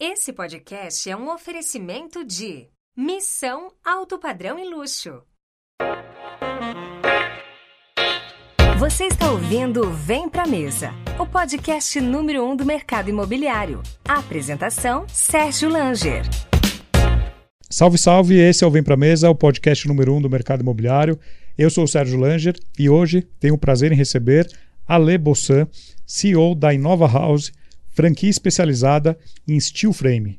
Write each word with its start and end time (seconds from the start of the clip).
Esse 0.00 0.32
podcast 0.32 1.10
é 1.10 1.16
um 1.16 1.28
oferecimento 1.28 2.24
de 2.24 2.68
Missão 2.96 3.72
Alto 3.84 4.16
Padrão 4.16 4.56
e 4.56 4.64
Luxo. 4.64 5.24
Você 8.78 9.06
está 9.06 9.28
ouvindo 9.32 9.90
Vem 9.90 10.28
Pra 10.28 10.46
Mesa, 10.46 10.92
o 11.18 11.26
podcast 11.26 12.00
número 12.00 12.44
um 12.44 12.54
do 12.54 12.64
mercado 12.64 13.10
imobiliário. 13.10 13.82
A 14.08 14.20
apresentação, 14.20 15.04
Sérgio 15.08 15.68
Langer. 15.68 16.22
Salve, 17.68 17.98
salve! 17.98 18.38
Esse 18.38 18.62
é 18.62 18.66
o 18.68 18.70
Vem 18.70 18.84
Pra 18.84 18.96
Mesa, 18.96 19.28
o 19.28 19.34
podcast 19.34 19.88
número 19.88 20.14
um 20.14 20.22
do 20.22 20.30
mercado 20.30 20.60
imobiliário. 20.60 21.18
Eu 21.58 21.70
sou 21.70 21.82
o 21.82 21.88
Sérgio 21.88 22.20
Langer 22.20 22.54
e 22.78 22.88
hoje 22.88 23.26
tenho 23.40 23.54
o 23.54 23.58
prazer 23.58 23.90
em 23.90 23.96
receber 23.96 24.48
Ale 24.86 25.18
Bossan, 25.18 25.66
CEO 26.06 26.54
da 26.54 26.72
Inova 26.72 27.08
House, 27.08 27.50
franquia 27.98 28.30
especializada 28.30 29.18
em 29.48 29.58
steel 29.58 29.92
frame. 29.92 30.38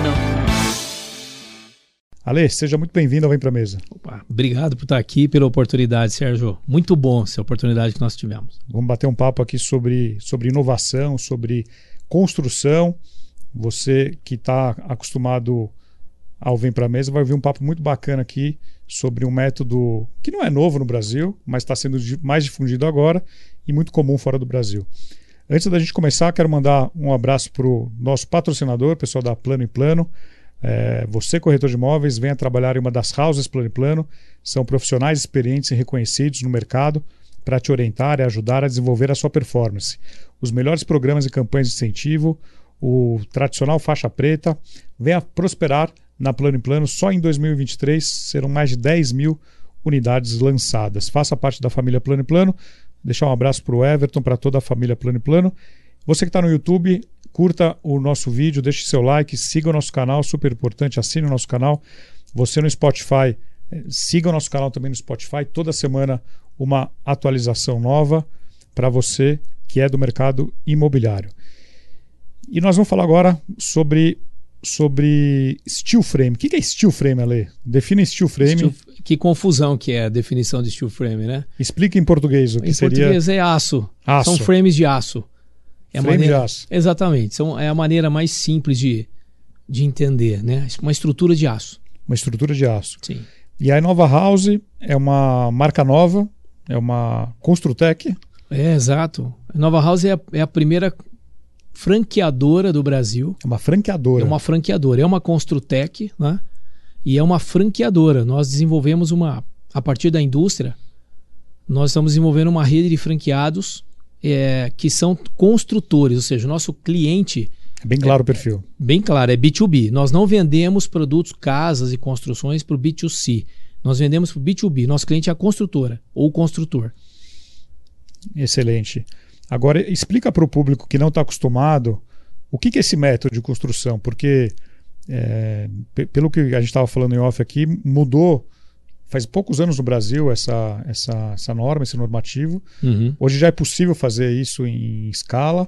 Ale, 2.23 2.47
seja 2.49 2.77
muito 2.77 2.93
bem-vindo 2.93 3.25
ao 3.25 3.29
Vem 3.29 3.39
Pra 3.39 3.51
Mesa. 3.51 3.79
Opa, 3.89 4.23
obrigado 4.29 4.77
por 4.77 4.83
estar 4.83 4.97
aqui, 4.97 5.27
pela 5.27 5.45
oportunidade, 5.45 6.13
Sérgio. 6.13 6.57
Muito 6.67 6.95
bom 6.95 7.23
essa 7.23 7.41
oportunidade 7.41 7.93
que 7.95 7.99
nós 7.99 8.15
tivemos. 8.15 8.59
Vamos 8.69 8.87
bater 8.87 9.07
um 9.07 9.13
papo 9.13 9.41
aqui 9.41 9.59
sobre, 9.59 10.17
sobre 10.19 10.49
inovação, 10.49 11.17
sobre 11.17 11.65
construção. 12.07 12.95
Você 13.53 14.17
que 14.23 14.35
está 14.35 14.69
acostumado 14.87 15.69
ao 16.39 16.55
Vem 16.55 16.71
Pra 16.71 16.87
Mesa 16.87 17.11
vai 17.11 17.21
ouvir 17.21 17.33
um 17.33 17.41
papo 17.41 17.63
muito 17.63 17.81
bacana 17.81 18.21
aqui 18.21 18.57
sobre 18.87 19.25
um 19.25 19.31
método 19.31 20.07
que 20.21 20.31
não 20.31 20.43
é 20.43 20.49
novo 20.49 20.79
no 20.79 20.85
Brasil, 20.85 21.37
mas 21.45 21.63
está 21.63 21.75
sendo 21.75 21.97
mais 22.21 22.43
difundido 22.43 22.85
agora 22.85 23.23
e 23.67 23.73
muito 23.73 23.91
comum 23.91 24.17
fora 24.17 24.39
do 24.39 24.45
Brasil. 24.45 24.85
Antes 25.53 25.67
da 25.67 25.77
gente 25.77 25.91
começar, 25.91 26.31
quero 26.31 26.47
mandar 26.47 26.89
um 26.95 27.11
abraço 27.11 27.51
para 27.51 27.67
o 27.67 27.91
nosso 27.99 28.25
patrocinador, 28.25 28.95
pessoal 28.95 29.21
da 29.21 29.35
Plano 29.35 29.63
e 29.63 29.67
Plano. 29.67 30.09
É, 30.63 31.05
você, 31.09 31.41
corretor 31.41 31.67
de 31.67 31.75
imóveis, 31.75 32.17
venha 32.17 32.37
trabalhar 32.37 32.77
em 32.77 32.79
uma 32.79 32.89
das 32.89 33.11
houses 33.17 33.47
Plano 33.47 33.67
e 33.67 33.69
Plano. 33.69 34.07
São 34.41 34.63
profissionais 34.63 35.19
experientes 35.19 35.69
e 35.69 35.75
reconhecidos 35.75 36.41
no 36.41 36.49
mercado 36.49 37.03
para 37.43 37.59
te 37.59 37.69
orientar 37.69 38.21
e 38.21 38.23
ajudar 38.23 38.63
a 38.63 38.67
desenvolver 38.69 39.11
a 39.11 39.15
sua 39.15 39.29
performance. 39.29 39.99
Os 40.39 40.51
melhores 40.51 40.85
programas 40.85 41.25
e 41.25 41.29
campanhas 41.29 41.67
de 41.67 41.73
incentivo, 41.73 42.39
o 42.79 43.19
tradicional 43.29 43.77
faixa 43.77 44.09
preta. 44.09 44.57
Venha 44.97 45.19
prosperar 45.19 45.91
na 46.17 46.31
Plano 46.31 46.59
e 46.59 46.61
Plano. 46.61 46.87
Só 46.87 47.11
em 47.11 47.19
2023 47.19 48.01
serão 48.07 48.47
mais 48.47 48.69
de 48.69 48.77
10 48.77 49.11
mil 49.11 49.37
unidades 49.83 50.39
lançadas. 50.39 51.09
Faça 51.09 51.35
parte 51.35 51.61
da 51.61 51.69
família 51.69 51.99
Plano 51.99 52.21
e 52.21 52.25
Plano. 52.25 52.55
Deixar 53.03 53.27
um 53.27 53.31
abraço 53.31 53.63
para 53.63 53.75
o 53.75 53.85
Everton, 53.85 54.21
para 54.21 54.37
toda 54.37 54.59
a 54.59 54.61
família 54.61 54.95
Plano 54.95 55.17
e 55.17 55.21
Plano. 55.21 55.53
Você 56.05 56.25
que 56.25 56.29
está 56.29 56.41
no 56.41 56.49
YouTube, 56.49 57.01
curta 57.31 57.77
o 57.81 57.99
nosso 57.99 58.29
vídeo, 58.29 58.61
deixe 58.61 58.85
seu 58.85 59.01
like, 59.01 59.35
siga 59.37 59.69
o 59.69 59.73
nosso 59.73 59.91
canal, 59.91 60.23
super 60.23 60.51
importante, 60.51 60.99
assine 60.99 61.27
o 61.27 61.29
nosso 61.29 61.47
canal. 61.47 61.81
Você 62.33 62.61
no 62.61 62.69
Spotify, 62.69 63.37
eh, 63.71 63.83
siga 63.89 64.29
o 64.29 64.31
nosso 64.31 64.49
canal 64.49 64.71
também 64.71 64.89
no 64.89 64.95
Spotify. 64.95 65.45
Toda 65.45 65.71
semana 65.71 66.21
uma 66.57 66.91
atualização 67.05 67.79
nova 67.79 68.25
para 68.73 68.89
você 68.89 69.39
que 69.67 69.79
é 69.79 69.87
do 69.87 69.97
mercado 69.97 70.53
imobiliário. 70.65 71.29
E 72.49 72.59
nós 72.59 72.75
vamos 72.75 72.89
falar 72.89 73.03
agora 73.03 73.41
sobre 73.57 74.17
sobre 74.63 75.59
steel 75.67 76.03
frame. 76.03 76.31
O 76.31 76.37
que 76.37 76.55
é 76.55 76.61
steel 76.61 76.91
frame, 76.91 77.21
Ale? 77.21 77.47
Define 77.65 78.05
steel 78.05 78.27
frame. 78.27 78.57
Steel, 78.57 78.73
que 79.03 79.17
confusão 79.17 79.77
que 79.77 79.91
é 79.91 80.05
a 80.05 80.09
definição 80.09 80.61
de 80.61 80.69
steel 80.69 80.89
frame, 80.89 81.25
né? 81.25 81.45
Explica 81.59 81.97
em 81.97 82.03
português 82.03 82.55
o 82.55 82.59
que 82.59 82.69
em 82.69 82.73
seria. 82.73 82.95
Em 82.95 82.99
português 82.99 83.29
é 83.29 83.39
aço. 83.39 83.89
aço. 84.05 84.35
São 84.35 84.45
frames 84.45 84.75
de 84.75 84.85
aço. 84.85 85.23
É 85.93 86.01
frame 86.01 86.17
maneira... 86.17 86.37
de 86.37 86.43
aço. 86.43 86.67
Exatamente. 86.69 87.35
São, 87.35 87.59
é 87.59 87.67
a 87.67 87.75
maneira 87.75 88.09
mais 88.09 88.31
simples 88.31 88.77
de, 88.77 89.07
de 89.67 89.83
entender, 89.83 90.43
né? 90.43 90.67
Uma 90.81 90.91
estrutura 90.91 91.35
de 91.35 91.47
aço. 91.47 91.81
Uma 92.07 92.15
estrutura 92.15 92.53
de 92.53 92.65
aço. 92.65 92.97
Sim. 93.01 93.21
E 93.59 93.71
a 93.71 93.79
Nova 93.79 94.07
House 94.07 94.47
é 94.79 94.95
uma 94.95 95.51
marca 95.51 95.83
nova, 95.83 96.27
é 96.67 96.77
uma 96.77 97.33
Construtec. 97.39 98.15
É, 98.49 98.73
exato. 98.73 99.33
A 99.53 99.57
Nova 99.57 99.79
House 99.79 100.03
é 100.03 100.13
a, 100.13 100.19
é 100.33 100.41
a 100.41 100.47
primeira 100.47 100.93
franqueadora 101.73 102.71
do 102.71 102.83
Brasil. 102.83 103.35
É 103.43 103.47
uma 103.47 103.57
franqueadora. 103.57 104.23
É 104.23 104.27
uma 104.27 104.39
franqueadora. 104.39 105.01
É 105.01 105.05
uma 105.05 105.21
Construtec, 105.21 106.11
né? 106.17 106.39
E 107.05 107.17
é 107.17 107.23
uma 107.23 107.39
franqueadora. 107.39 108.23
Nós 108.23 108.49
desenvolvemos 108.49 109.11
uma. 109.11 109.43
A 109.73 109.81
partir 109.81 110.11
da 110.11 110.21
indústria, 110.21 110.75
nós 111.67 111.91
estamos 111.91 112.11
desenvolvendo 112.11 112.49
uma 112.49 112.63
rede 112.63 112.89
de 112.89 112.97
franqueados 112.97 113.83
é, 114.21 114.71
que 114.75 114.89
são 114.89 115.17
construtores, 115.35 116.17
ou 116.17 116.21
seja, 116.21 116.45
o 116.45 116.49
nosso 116.49 116.73
cliente. 116.73 117.49
É 117.83 117.87
bem 117.87 117.97
claro 117.97 118.21
é, 118.21 118.23
o 118.23 118.25
perfil. 118.25 118.63
Bem 118.77 119.01
claro, 119.01 119.31
é 119.31 119.37
B2B. 119.37 119.89
Nós 119.89 120.11
não 120.11 120.27
vendemos 120.27 120.85
produtos, 120.85 121.31
casas 121.31 121.91
e 121.91 121.97
construções 121.97 122.61
para 122.61 122.75
o 122.75 122.79
B2C. 122.79 123.45
Nós 123.83 123.97
vendemos 123.97 124.31
para 124.31 124.39
o 124.39 124.43
B2B. 124.43 124.85
Nosso 124.85 125.07
cliente 125.07 125.29
é 125.29 125.33
a 125.33 125.35
construtora 125.35 125.99
ou 126.13 126.31
construtor. 126.31 126.91
Excelente. 128.35 129.05
Agora, 129.51 129.81
explica 129.91 130.31
para 130.31 130.45
o 130.45 130.47
público 130.47 130.87
que 130.87 130.97
não 130.97 131.09
está 131.09 131.19
acostumado 131.19 132.01
o 132.49 132.57
que, 132.57 132.71
que, 132.71 132.79
é 132.79 132.79
esse 132.79 132.95
método 132.95 133.35
de 133.35 133.41
construção, 133.41 133.99
porque, 133.99 134.49
é, 135.09 135.69
pelo 136.13 136.31
que 136.31 136.39
a 136.39 136.61
gente 136.61 136.69
estava 136.69 136.87
falando 136.87 137.13
em 137.13 137.17
off 137.17 137.41
aqui, 137.41 137.65
mudou 137.83 138.47
faz 139.07 139.25
poucos 139.25 139.59
anos 139.59 139.77
no 139.77 139.83
Brasil 139.83 140.31
essa, 140.31 140.81
essa, 140.87 141.31
essa 141.33 141.53
norma, 141.53 141.83
esse 141.83 141.97
normativo. 141.97 142.63
Uhum. 142.81 143.13
Hoje 143.19 143.37
já 143.37 143.47
é 143.47 143.51
possível 143.51 143.93
fazer 143.93 144.31
isso 144.31 144.65
em 144.65 145.09
escala. 145.09 145.67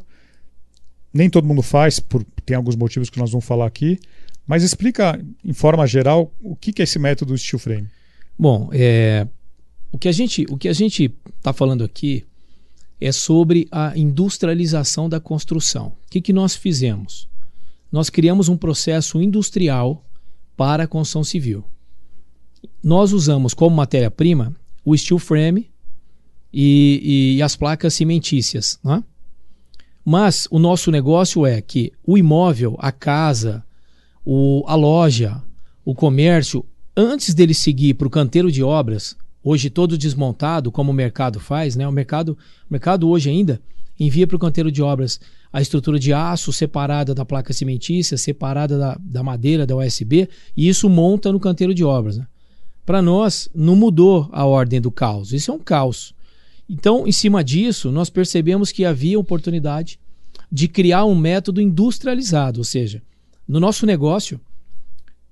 Nem 1.14 1.30
todo 1.30 1.46
mundo 1.46 1.62
faz, 1.62 2.00
por, 2.00 2.26
tem 2.46 2.56
alguns 2.56 2.78
motivos 2.78 3.10
que 3.10 3.20
nós 3.20 3.32
vamos 3.32 3.46
falar 3.46 3.66
aqui. 3.66 4.00
Mas 4.48 4.64
explica, 4.64 5.22
em 5.44 5.52
forma 5.52 5.86
geral, 5.86 6.34
o 6.42 6.56
que, 6.56 6.72
que 6.72 6.82
é 6.82 6.86
esse 6.86 6.98
método 6.98 7.38
steel 7.38 7.60
frame. 7.60 7.88
Bom, 8.40 8.70
é, 8.72 9.28
o 9.92 9.98
que 9.98 10.08
a 10.08 10.12
gente 10.14 10.46
o 10.50 10.58
que 10.58 10.70
a 10.70 10.74
gente 10.74 11.14
está 11.38 11.52
falando 11.52 11.84
aqui 11.84 12.26
é 13.06 13.12
sobre 13.12 13.68
a 13.70 13.98
industrialização 13.98 15.10
da 15.10 15.20
construção. 15.20 15.88
O 15.88 16.10
que, 16.10 16.22
que 16.22 16.32
nós 16.32 16.56
fizemos? 16.56 17.28
Nós 17.92 18.10
criamos 18.10 18.48
um 18.48 18.56
processo 18.56 19.22
industrial 19.22 20.06
para 20.56 20.84
a 20.84 20.88
construção 20.88 21.24
civil. 21.24 21.66
Nós 22.82 23.12
usamos 23.12 23.54
como 23.54 23.76
matéria-prima 23.76 24.56
o 24.86 24.96
steel 24.98 25.20
frame 25.20 25.70
e, 26.52 27.36
e, 27.36 27.42
as 27.42 27.58
placas 27.58 27.94
cimentícias. 27.94 28.80
Né? 28.82 29.04
Mas 30.06 30.48
o 30.50 30.58
nosso 30.58 30.90
negócio 30.90 31.46
é 31.46 31.62
que 31.62 31.92
o 32.06 32.18
imóvel, 32.18 32.78
a 32.80 32.92
casa, 32.92 33.66
o, 34.24 34.64
a 34.66 34.76
loja, 34.76 35.44
o 35.84 35.94
comércio, 35.94 36.66
antes 36.96 37.34
dele 37.34 37.54
seguir 37.54 37.96
para 37.96 38.08
o 38.08 38.12
canteiro 38.12 38.50
de 38.50 38.64
obras, 38.64 39.18
hoje 39.44 39.70
todo 39.70 39.98
desmontado, 39.98 40.72
como 40.72 40.92
o 40.92 40.94
mercado 40.94 41.40
faz, 41.40 41.76
né? 41.76 41.88
O 41.88 41.92
mercado, 41.92 42.38
o 42.70 42.74
mercado 42.74 43.10
hoje 43.10 43.30
ainda 43.30 43.62
envia 44.00 44.26
para 44.26 44.36
o 44.36 44.40
canteiro 44.40 44.72
de 44.72 44.82
obras 44.82 45.20
a 45.52 45.62
estrutura 45.62 46.00
de 46.00 46.12
aço 46.12 46.52
separada 46.52 47.14
da 47.14 47.24
placa 47.24 47.54
cimentícia, 47.54 48.18
separada 48.18 48.78
da, 48.78 48.98
da 49.00 49.22
madeira, 49.22 49.68
da 49.68 49.76
USB, 49.76 50.28
e 50.58 50.68
isso 50.68 50.90
monta 50.90 51.32
no 51.32 51.40
canteiro 51.40 51.74
de 51.74 51.84
obras. 51.84 52.18
Né? 52.18 52.28
Para 52.86 53.02
nós, 53.02 53.50
não 53.54 53.76
mudou 53.76 54.28
a 54.32 54.46
ordem 54.46 54.82
do 54.82 54.90
caos. 54.90 55.32
Isso 55.32 55.52
é 55.52 55.54
um 55.54 55.60
caos. 55.60 56.16
Então, 56.68 57.06
em 57.06 57.12
cima 57.12 57.44
disso, 57.44 57.92
nós 57.92 58.10
percebemos 58.10 58.72
que 58.72 58.84
havia 58.84 59.20
oportunidade 59.20 60.00
de 60.52 60.68
criar 60.68 61.06
um 61.06 61.16
método 61.16 61.62
industrializado, 61.62 62.60
ou 62.60 62.64
seja, 62.64 63.02
no 63.48 63.60
nosso 63.60 63.86
negócio, 63.86 64.40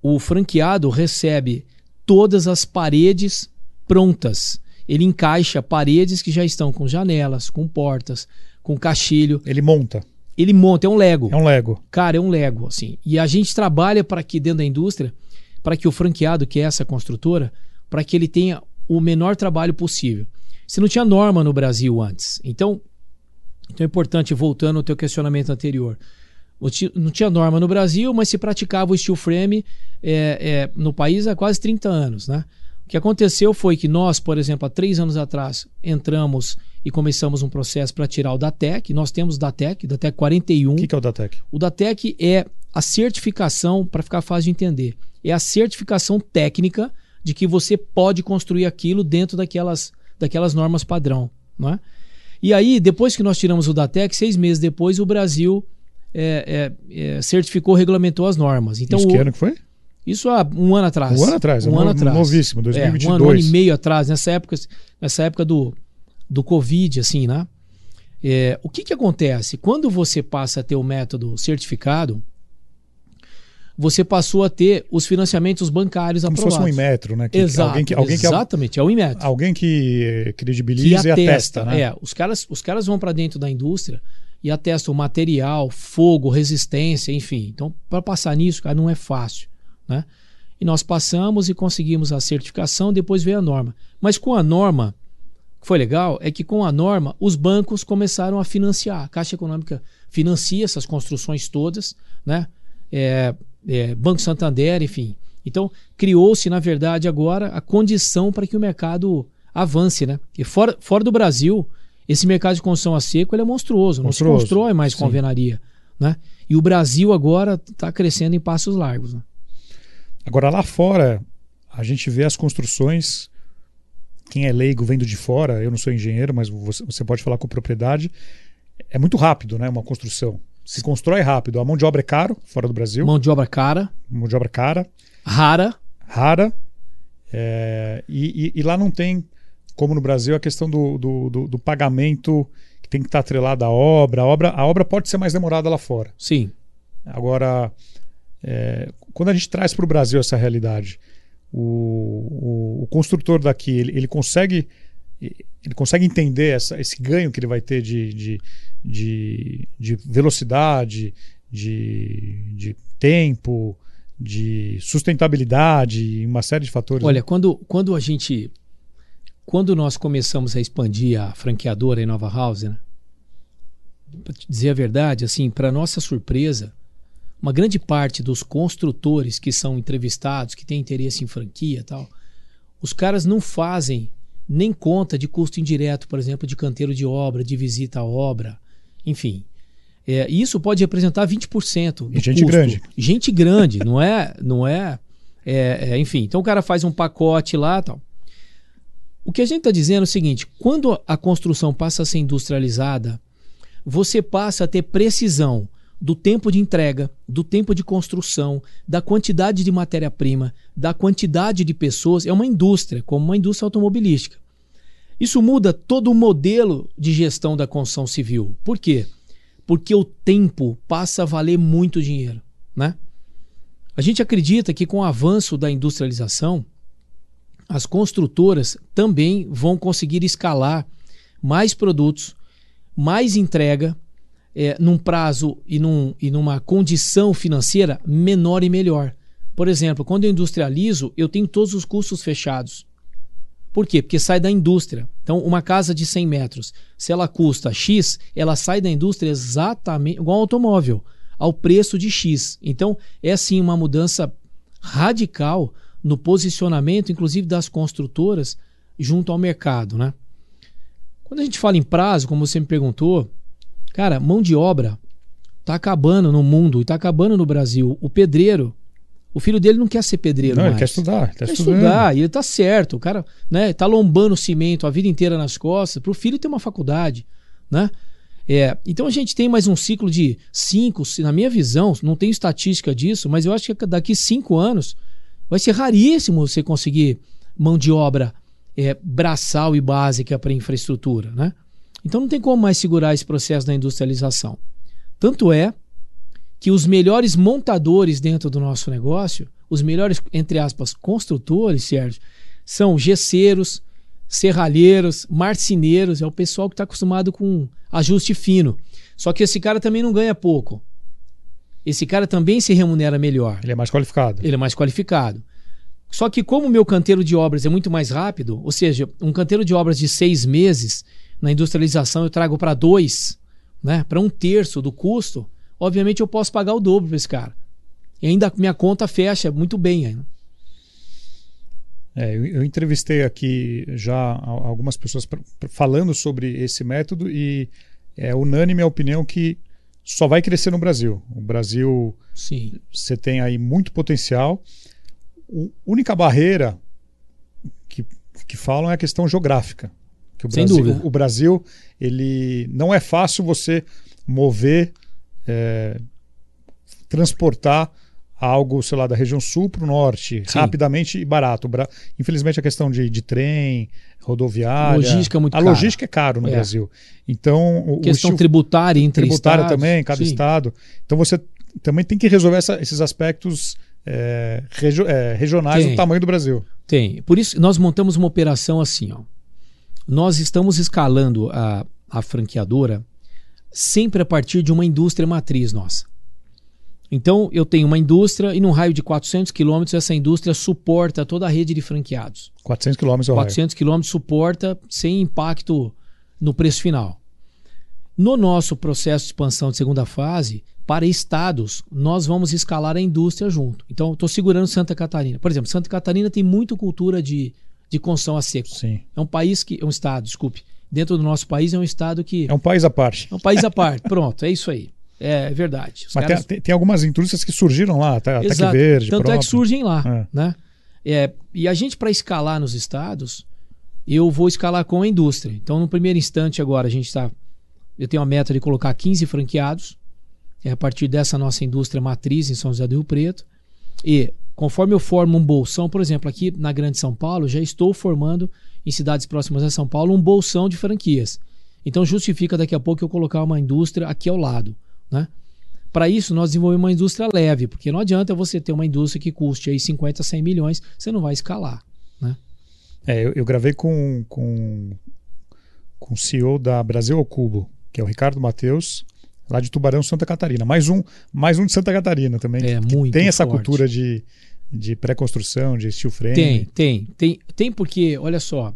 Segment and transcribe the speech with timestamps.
[0.02, 1.66] o franqueado recebe
[2.06, 3.50] todas as paredes
[3.92, 4.58] prontas.
[4.88, 8.26] Ele encaixa paredes que já estão com janelas, com portas,
[8.64, 9.42] com caixilho.
[9.46, 10.02] Ele monta.
[10.38, 11.30] Ele monta, é um Lego.
[11.30, 11.84] É um Lego.
[11.92, 12.98] Cara, é um Lego, assim.
[13.06, 15.14] E a gente trabalha para que dentro da indústria,
[15.62, 17.52] para que o franqueado, que é essa construtora,
[17.90, 20.26] para que ele tenha o menor trabalho possível.
[20.66, 22.40] Você não tinha norma no Brasil antes.
[22.46, 22.80] Então,
[23.70, 26.00] então é importante, voltando ao teu questionamento anterior.
[26.96, 29.66] Não tinha norma no Brasil, mas se praticava o steel frame
[30.02, 32.30] é, é, no país há quase 30 anos.
[32.30, 32.46] Né?
[32.92, 37.42] O que aconteceu foi que nós, por exemplo, há três anos atrás, entramos e começamos
[37.42, 38.94] um processo para tirar o DATEC.
[38.94, 40.74] Nós temos DATEC, DATEC 41.
[40.74, 41.38] O que, que é o DATEC?
[41.50, 46.92] O DATEC é a certificação, para ficar fácil de entender, é a certificação técnica
[47.24, 51.32] de que você pode construir aquilo dentro daquelas, daquelas normas padrão.
[51.58, 51.80] Não é?
[52.44, 55.66] E aí, depois que nós tiramos o DATEC, seis meses depois, o Brasil
[56.14, 58.82] é, é, é, certificou, regulamentou as normas.
[58.82, 59.56] Então, isso que ano que foi?
[60.06, 61.20] Isso há um ano atrás.
[61.20, 62.18] Um ano atrás, um é ano atrás.
[62.18, 63.06] novíssimo, 2022.
[63.06, 64.56] É, um ano, um ano e meio atrás, nessa época,
[65.00, 65.74] nessa época do,
[66.30, 67.48] do Covid, assim, né?
[68.24, 69.58] É, o que, que acontece?
[69.58, 72.22] Quando você passa a ter o método certificado,
[73.78, 76.58] você passou a ter os financiamentos bancários Como aprovados.
[76.58, 77.30] Como se fosse um Inmetro, né?
[77.30, 79.26] Que, Exato, alguém que, alguém exatamente, que, é o Inmetro.
[79.26, 81.82] Alguém que credibiliza que atesta, e atesta, né?
[81.82, 84.02] É, os caras, os caras vão para dentro da indústria
[84.44, 87.48] e atestam material, fogo, resistência, enfim.
[87.54, 89.48] Então, para passar nisso, cara, não é fácil,
[89.92, 90.06] né?
[90.60, 93.76] E nós passamos e conseguimos a certificação, depois veio a norma.
[94.00, 94.96] Mas com a norma,
[95.58, 99.04] o que foi legal é que com a norma, os bancos começaram a financiar.
[99.04, 101.96] A Caixa Econômica financia essas construções todas,
[102.26, 102.48] né?
[102.92, 103.36] É,
[103.68, 105.16] é, Banco Santander, enfim.
[105.46, 110.20] Então, criou-se, na verdade, agora a condição para que o mercado avance, né?
[110.38, 111.68] E fora, fora do Brasil,
[112.08, 114.34] esse mercado de construção a seco ele é monstruoso, monstruoso.
[114.34, 115.60] não se constrói mais com alvenaria,
[116.00, 116.18] né?
[116.48, 119.14] E o Brasil agora está crescendo em passos largos.
[119.14, 119.22] Né?
[120.26, 121.22] Agora, lá fora,
[121.72, 123.30] a gente vê as construções.
[124.30, 127.38] Quem é leigo vendo de fora, eu não sou engenheiro, mas você, você pode falar
[127.38, 128.12] com propriedade.
[128.90, 129.68] É muito rápido, né?
[129.70, 130.40] Uma construção.
[130.64, 131.60] Se constrói rápido.
[131.60, 133.06] A mão de obra é caro fora do Brasil.
[133.06, 133.90] Mão de obra cara.
[134.10, 134.88] Mão de obra cara.
[135.26, 135.76] Rara.
[136.08, 136.54] Rara.
[137.34, 139.24] É, e, e, e, lá não tem,
[139.76, 142.46] como no Brasil, a questão do, do, do, do pagamento
[142.82, 144.22] que tem que estar atrelado à obra.
[144.22, 146.12] A obra, a obra pode ser mais demorada lá fora.
[146.18, 146.52] Sim.
[147.06, 147.72] Agora,
[148.44, 151.00] é, quando a gente traz para o Brasil essa realidade,
[151.52, 154.68] o, o, o construtor daqui ele, ele consegue
[155.22, 158.42] ele consegue entender essa, esse ganho que ele vai ter de, de,
[158.84, 161.14] de, de velocidade,
[161.52, 163.78] de, de tempo,
[164.20, 167.04] de sustentabilidade, uma série de fatores.
[167.04, 168.52] Olha, quando, quando a gente.
[169.46, 172.78] Quando nós começamos a expandir a franqueadora em Nova House, né?
[174.24, 176.74] para dizer a verdade, assim, para nossa surpresa,
[177.42, 182.08] uma grande parte dos construtores que são entrevistados, que têm interesse em franquia e tal,
[182.82, 184.12] os caras não fazem
[184.48, 188.60] nem conta de custo indireto, por exemplo, de canteiro de obra, de visita à obra,
[189.06, 189.44] enfim.
[190.08, 192.46] É, isso pode representar 20% do e gente custo.
[192.46, 192.82] grande.
[192.98, 195.00] Gente grande, não é, não é,
[195.46, 196.24] é, é, enfim.
[196.24, 198.02] Então o cara faz um pacote lá, tal.
[199.24, 202.18] O que a gente está dizendo é o seguinte: quando a construção passa a ser
[202.18, 203.22] industrializada,
[203.86, 205.68] você passa a ter precisão
[206.02, 211.74] do tempo de entrega, do tempo de construção, da quantidade de matéria-prima, da quantidade de
[211.76, 212.26] pessoas.
[212.26, 214.38] É uma indústria, como uma indústria automobilística.
[215.20, 218.58] Isso muda todo o modelo de gestão da construção civil.
[218.64, 219.06] Por quê?
[219.68, 222.42] Porque o tempo passa a valer muito dinheiro.
[222.76, 222.96] Né?
[223.96, 226.66] A gente acredita que com o avanço da industrialização,
[227.70, 230.88] as construtoras também vão conseguir escalar
[231.40, 232.36] mais produtos,
[232.96, 233.96] mais entrega
[234.56, 239.14] é, num prazo e, num, e numa condição financeira menor e melhor.
[239.56, 242.86] Por exemplo, quando eu industrializo, eu tenho todos os custos fechados.
[243.72, 244.02] Por quê?
[244.02, 245.08] Porque sai da indústria.
[245.24, 250.20] Então, uma casa de 100 metros, se ela custa X, ela sai da indústria exatamente
[250.20, 251.04] igual ao automóvel,
[251.40, 252.58] ao preço de X.
[252.62, 254.34] Então, é sim uma mudança
[254.82, 258.58] radical no posicionamento, inclusive das construtoras,
[259.00, 259.98] junto ao mercado.
[259.98, 260.14] Né?
[261.24, 263.32] Quando a gente fala em prazo, como você me perguntou,
[263.94, 264.98] Cara, mão de obra
[265.64, 267.98] tá acabando no mundo e tá acabando no Brasil.
[268.02, 268.76] O pedreiro,
[269.34, 270.74] o filho dele não quer ser pedreiro não, mais.
[270.74, 271.24] ele quer estudar.
[271.24, 272.96] Ele tá quer estudar, e ele tá certo.
[272.96, 276.48] O cara né, tá lombando cimento a vida inteira nas costas para o filho ter
[276.48, 277.26] uma faculdade,
[277.70, 277.90] né?
[278.48, 282.32] É, então a gente tem mais um ciclo de cinco, na minha visão, não tenho
[282.32, 284.98] estatística disso, mas eu acho que daqui cinco anos
[285.50, 287.20] vai ser raríssimo você conseguir
[287.58, 288.34] mão de obra
[288.76, 291.54] é, braçal e básica para infraestrutura, né?
[292.04, 294.58] Então não tem como mais segurar esse processo da industrialização.
[295.20, 295.74] Tanto é
[296.60, 302.22] que os melhores montadores dentro do nosso negócio, os melhores, entre aspas, construtores, Sérgio,
[302.66, 303.82] são gesseiros,
[304.28, 308.78] serralheiros, marceneiros, é o pessoal que está acostumado com ajuste fino.
[309.18, 310.82] Só que esse cara também não ganha pouco.
[311.86, 313.60] Esse cara também se remunera melhor.
[313.64, 314.42] Ele é mais qualificado.
[314.44, 315.44] Ele é mais qualificado.
[316.12, 319.32] Só que como o meu canteiro de obras é muito mais rápido, ou seja, um
[319.32, 321.04] canteiro de obras de seis meses,
[321.42, 323.40] na industrialização eu trago para dois,
[323.84, 327.56] né, para um terço do custo, obviamente eu posso pagar o dobro para esse cara.
[328.22, 330.16] E ainda minha conta fecha muito bem.
[330.16, 330.24] Né?
[332.16, 335.28] É, eu, eu, entrevistei aqui já algumas pessoas
[335.70, 337.68] falando sobre esse método e
[338.16, 339.58] é unânime a opinião que
[340.04, 341.22] só vai crescer no Brasil.
[341.34, 342.80] O Brasil, Sim.
[342.94, 344.62] você tem aí muito potencial.
[345.52, 346.78] A única barreira
[347.88, 348.06] que,
[348.48, 349.92] que falam é a questão geográfica.
[350.42, 351.04] Que o Sem Brasil, dúvida.
[351.04, 351.64] O, o Brasil,
[352.00, 353.84] ele não é fácil você
[354.28, 354.92] mover,
[355.48, 355.98] é,
[357.08, 357.92] transportar
[358.40, 360.58] algo, sei lá, da região sul para o norte, Sim.
[360.58, 361.70] rapidamente e barato.
[362.20, 363.88] Infelizmente, a questão de, de trem,
[364.22, 364.96] rodoviária.
[364.98, 365.70] Logística é muito A cara.
[365.70, 366.52] logística é caro no É.
[366.52, 366.90] Brasil.
[367.28, 369.80] Então, o, o Questão estilo tributária entre tributária estados.
[369.80, 370.32] também, cada Sim.
[370.32, 370.74] estado.
[371.06, 371.40] Então, você
[371.84, 374.64] também tem que resolver essa- esses aspectos é,
[375.08, 375.94] é, regionais Tem.
[375.94, 376.66] do tamanho do Brasil.
[376.88, 377.22] Tem.
[377.22, 379.20] Por isso nós montamos uma operação assim, ó.
[380.08, 383.06] Nós estamos escalando a, a franqueadora
[383.72, 386.06] sempre a partir de uma indústria matriz nossa.
[387.12, 391.46] Então, eu tenho uma indústria e num raio de 400 quilômetros essa indústria suporta toda
[391.46, 392.54] a rede de franqueados.
[392.64, 393.36] 400 quilômetros raio.
[393.36, 395.94] 400 quilômetros suporta sem impacto
[396.40, 397.20] no preço final.
[398.18, 403.50] No nosso processo de expansão de segunda fase, para estados, nós vamos escalar a indústria
[403.50, 403.86] junto.
[403.90, 405.38] Então, estou segurando Santa Catarina.
[405.38, 407.54] Por exemplo, Santa Catarina tem muito cultura de,
[407.92, 408.70] de construção a seco.
[408.70, 409.02] Sim.
[409.16, 409.78] É um país que.
[409.82, 410.64] É um estado, desculpe.
[410.90, 412.48] Dentro do nosso país é um estado que.
[412.50, 413.28] É um país à parte.
[413.30, 414.02] É um país à parte.
[414.04, 414.90] Pronto, é isso aí.
[415.20, 416.06] É verdade.
[416.08, 418.72] Os Mas caras- tem, tem- algumas indústrias que surgiram lá, que Exato.
[418.72, 419.10] verde.
[419.10, 419.40] Tanto é próprio.
[419.42, 420.04] que surgem lá.
[420.06, 420.28] É.
[420.36, 420.56] Né?
[421.06, 423.46] É, e a gente, para escalar nos estados,
[424.08, 425.54] eu vou escalar com a indústria.
[425.54, 427.30] Então, no primeiro instante, agora, a gente está.
[428.00, 429.98] Eu tenho a meta de colocar 15 franqueados.
[430.64, 433.46] É a partir dessa nossa indústria matriz em São José do Rio Preto.
[434.04, 437.94] E conforme eu formo um bolsão, por exemplo, aqui na Grande São Paulo, já estou
[437.94, 438.50] formando
[438.86, 441.40] em cidades próximas a São Paulo um bolsão de franquias.
[441.86, 444.76] Então justifica daqui a pouco eu colocar uma indústria aqui ao lado,
[445.10, 445.28] né?
[445.92, 449.32] Para isso, nós desenvolvemos uma indústria leve, porque não adianta você ter uma indústria que
[449.32, 451.84] custe aí 50, 100 milhões, você não vai escalar.
[453.06, 454.92] É, eu, eu gravei com, com,
[456.00, 459.04] com o CEO da Brasil ao Cubo, que é o Ricardo Matheus,
[459.52, 460.66] lá de Tubarão, Santa Catarina.
[460.66, 462.64] Mais um, mais um de Santa Catarina também.
[462.64, 463.58] É, que muito Tem essa forte.
[463.58, 464.24] cultura de,
[464.72, 466.36] de pré-construção, de steel frame.
[466.36, 468.74] Tem, tem, tem, tem porque, olha só,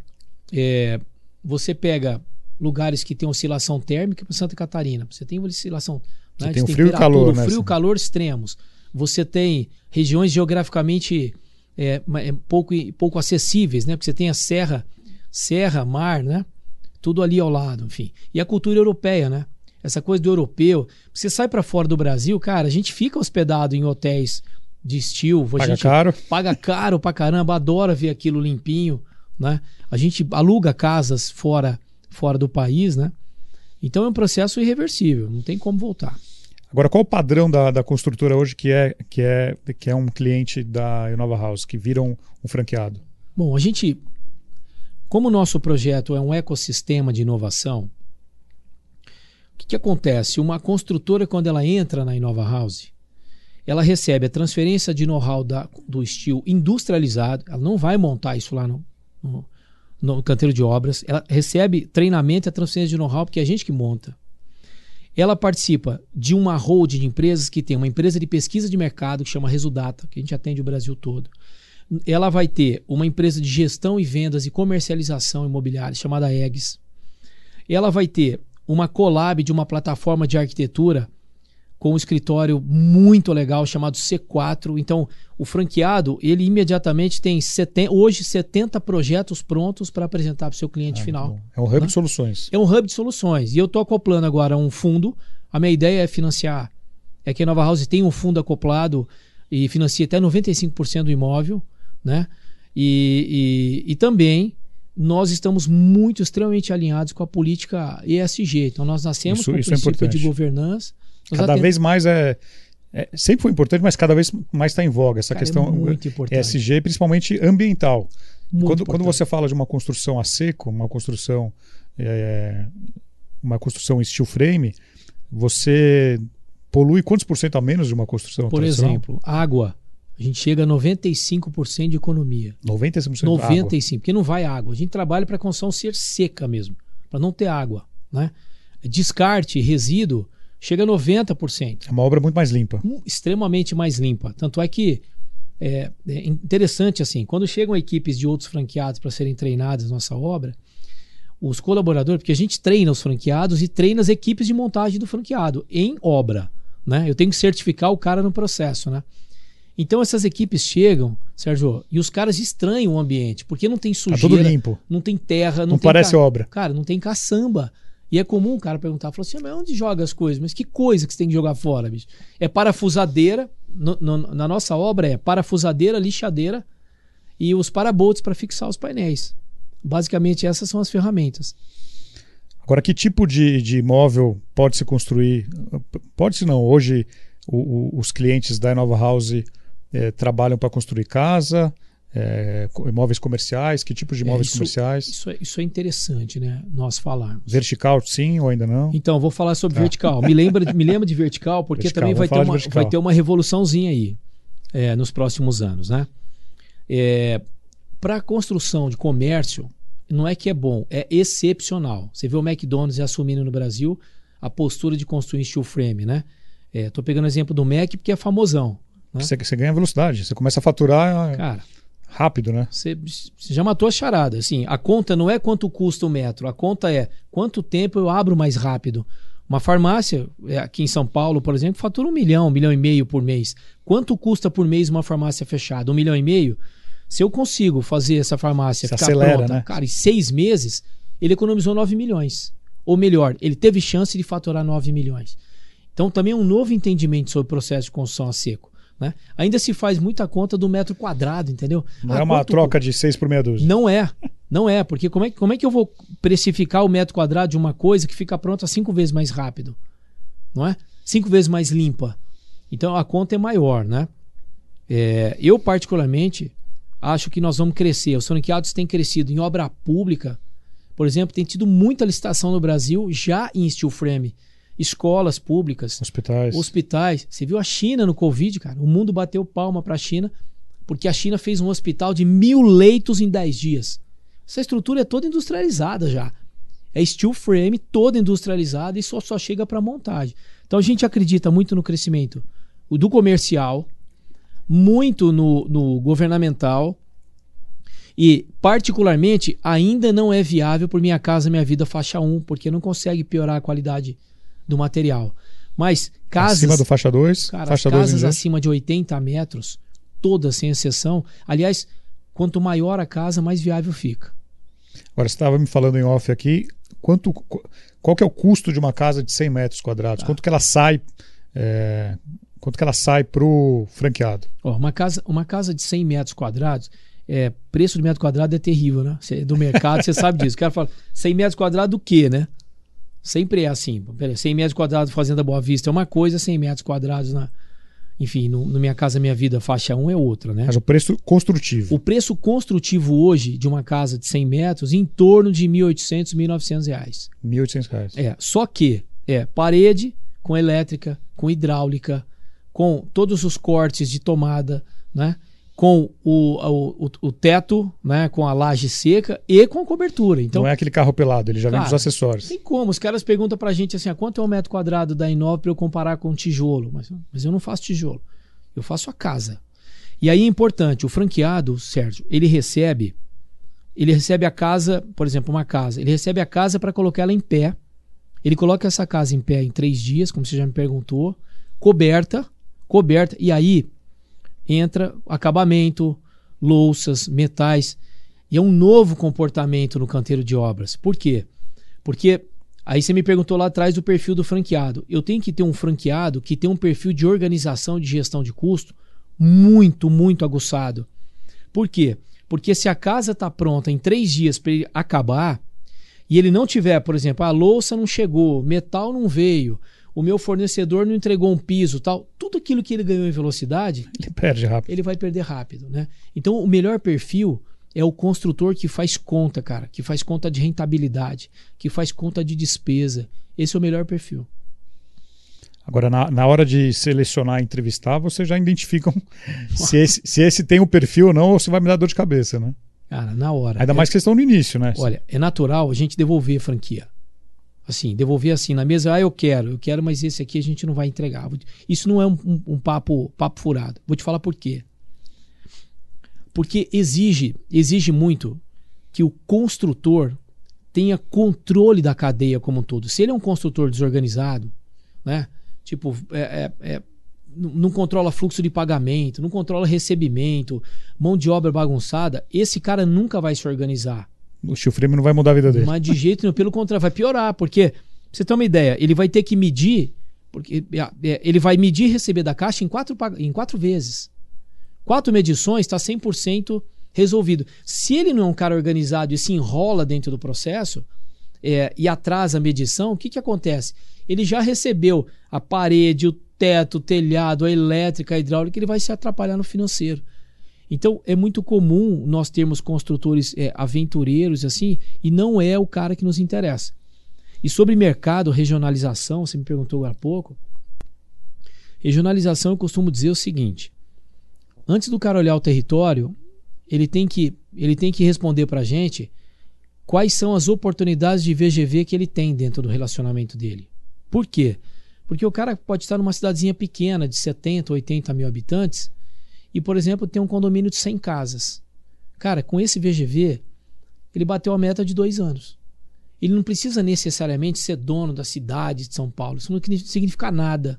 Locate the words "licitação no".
272.05-272.59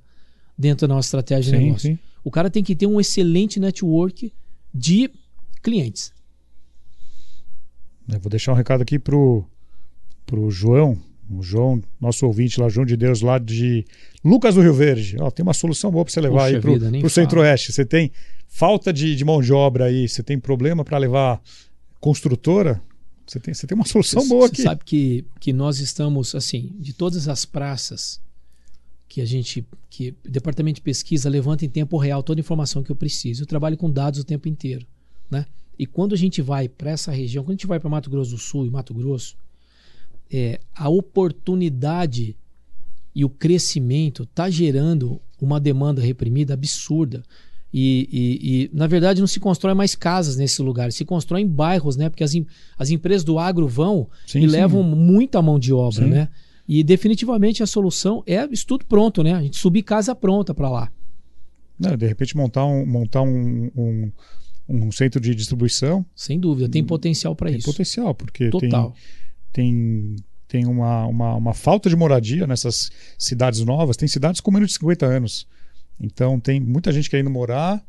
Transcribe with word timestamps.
dentro 0.59 0.87
da 0.87 0.95
nossa 0.95 1.07
estratégia 1.07 1.53
sim, 1.53 1.59
de 1.59 1.65
negócio. 1.65 1.91
Sim. 1.91 1.99
O 2.23 2.31
cara 2.31 2.51
tem 2.51 2.62
que 2.62 2.77
ter 2.77 2.87
um 2.87 3.01
excelente 3.01 3.59
network 3.59 4.31
de 4.75 5.11
clientes. 5.62 6.12
Eu 8.07 8.21
vou 8.21 8.29
deixar 8.29 8.53
um 8.53 8.57
recado 8.57 8.83
aqui 8.83 8.99
pro, 8.99 9.43
pro 10.27 10.51
João, 10.51 10.99
o 11.29 11.43
João, 11.43 11.83
nosso 12.01 12.27
ouvinte 12.27 12.61
lá, 12.61 12.69
João 12.69 12.87
de 12.87 12.97
Deus, 12.97 13.21
lá 13.21 13.39
de 13.39 13.85
Lucas 14.25 14.55
do 14.55 14.62
Rio 14.62 14.75
Verde. 14.75 15.17
Ó, 15.21 15.31
tem 15.31 15.43
uma 15.43 15.55
solução 15.55 15.91
boa 15.91 16.05
para 16.05 16.12
você 16.12 16.21
levar 16.21 16.45
Puxa 16.53 16.57
aí 16.57 16.99
para 17.01 17.07
o 17.07 17.11
Centro-Oeste. 17.11 17.73
Você 17.73 17.85
tem 17.85 18.12
falta 18.49 18.93
de, 18.93 19.17
de, 19.17 19.25
mão 19.25 19.41
de 19.41 19.53
obra 19.53 19.87
aí, 19.87 20.09
você 20.09 20.23
tem 20.23 20.39
problema 20.39 20.85
para 20.85 20.99
levar 20.99 21.41
construtora? 22.01 22.81
Você 23.27 23.41
tem, 23.41 23.53
você 23.53 23.67
tem 23.67 23.75
uma 23.75 23.87
solução 23.87 24.23
você, 24.23 24.29
boa 24.29 24.47
aqui. 24.47 24.57
Você 24.57 24.62
sabe 24.62 24.83
que, 24.85 25.25
que 25.41 25.53
nós 25.53 25.81
estamos, 25.81 26.35
assim, 26.35 26.73
de 26.79 26.93
todas 26.93 27.29
as 27.29 27.45
praças 27.45 28.21
que 29.09 29.21
a 29.21 29.25
gente, 29.25 29.67
que 29.91 30.15
o 30.25 30.31
departamento 30.31 30.77
de 30.77 30.83
pesquisa 30.83 31.29
levanta 31.29 31.65
em 31.65 31.69
tempo 31.69 31.97
real 31.97 32.23
toda 32.23 32.41
a 32.41 32.43
informação 32.43 32.83
que 32.83 32.91
eu 32.91 32.97
preciso. 32.97 33.43
Eu 33.43 33.47
trabalho 33.47 33.77
com 33.77 33.91
dados 33.91 34.21
o 34.21 34.25
tempo 34.25 34.49
inteiro, 34.49 34.87
né? 35.31 35.47
E 35.79 35.87
quando 35.87 36.15
a 36.15 36.19
gente 36.19 36.41
vai 36.41 36.69
para 36.69 36.91
essa 36.91 37.11
região, 37.11 37.45
quando 37.45 37.51
a 37.51 37.55
gente 37.55 37.67
vai 37.67 37.79
para 37.79 37.91
Mato 37.91 38.09
Grosso 38.09 38.31
do 38.31 38.39
Sul 38.39 38.67
e 38.67 38.71
Mato 38.71 38.95
Grosso, 38.95 39.37
é, 40.33 40.61
a 40.75 40.89
oportunidade 40.89 42.37
e 43.15 43.25
o 43.25 43.29
crescimento 43.31 44.25
está 44.25 44.51
gerando 44.51 45.21
uma 45.41 45.59
demanda 45.59 46.03
reprimida 46.03 46.55
absurda. 46.55 47.23
E, 47.73 48.09
e, 48.11 48.62
e, 48.65 48.71
na 48.73 48.87
verdade, 48.87 49.21
não 49.21 49.27
se 49.27 49.41
constrói 49.41 49.75
mais 49.75 49.95
casas 49.95 50.37
nesses 50.37 50.59
lugares, 50.59 50.95
se 50.95 51.05
constrói 51.05 51.43
em 51.43 51.47
bairros, 51.47 51.97
né? 51.97 52.09
Porque 52.09 52.25
as, 52.25 52.33
as 52.79 52.91
empresas 52.91 53.25
do 53.25 53.39
agro 53.39 53.67
vão 53.67 54.09
sim, 54.27 54.39
e 54.39 54.43
sim. 54.43 54.47
levam 54.47 54.83
muita 54.83 55.43
mão 55.43 55.59
de 55.59 55.73
obra, 55.73 56.05
sim. 56.05 56.11
né? 56.11 56.29
E 56.69 56.83
definitivamente 56.83 57.62
a 57.62 57.67
solução 57.67 58.23
é 58.27 58.47
estudo 58.51 58.85
pronto, 58.87 59.23
né? 59.23 59.35
A 59.35 59.43
gente 59.43 59.57
subir 59.57 59.83
casa 59.83 60.15
pronta 60.15 60.55
para 60.55 60.69
lá. 60.69 60.93
Não, 61.79 61.97
de 61.97 62.07
repente 62.07 62.37
montar 62.37 62.65
um, 62.65 62.87
montar 62.87 63.23
um, 63.23 63.71
um, 63.77 64.12
um, 64.69 64.93
centro 64.93 65.21
de 65.21 65.35
distribuição. 65.35 66.05
Sem 66.15 66.41
dúvida, 66.41 66.69
tem 66.69 66.83
potencial 66.83 67.37
para 67.37 67.51
isso. 67.51 67.65
Tem 67.65 67.73
potencial, 67.73 68.15
porque 68.15 68.49
Total. 68.49 68.91
tem 68.91 69.01
tem, 69.57 70.16
tem 70.47 70.66
uma, 70.66 71.07
uma, 71.07 71.35
uma, 71.35 71.55
falta 71.55 71.88
de 71.88 71.97
moradia 71.97 72.47
nessas 72.47 72.90
cidades 73.19 73.61
novas. 73.64 73.97
Tem 73.97 74.07
cidades 74.07 74.38
com 74.38 74.51
menos 74.51 74.69
de 74.69 74.75
50 74.75 75.07
anos. 75.07 75.47
Então 75.99 76.38
tem 76.38 76.61
muita 76.61 76.92
gente 76.92 77.09
querendo 77.09 77.31
morar, 77.31 77.83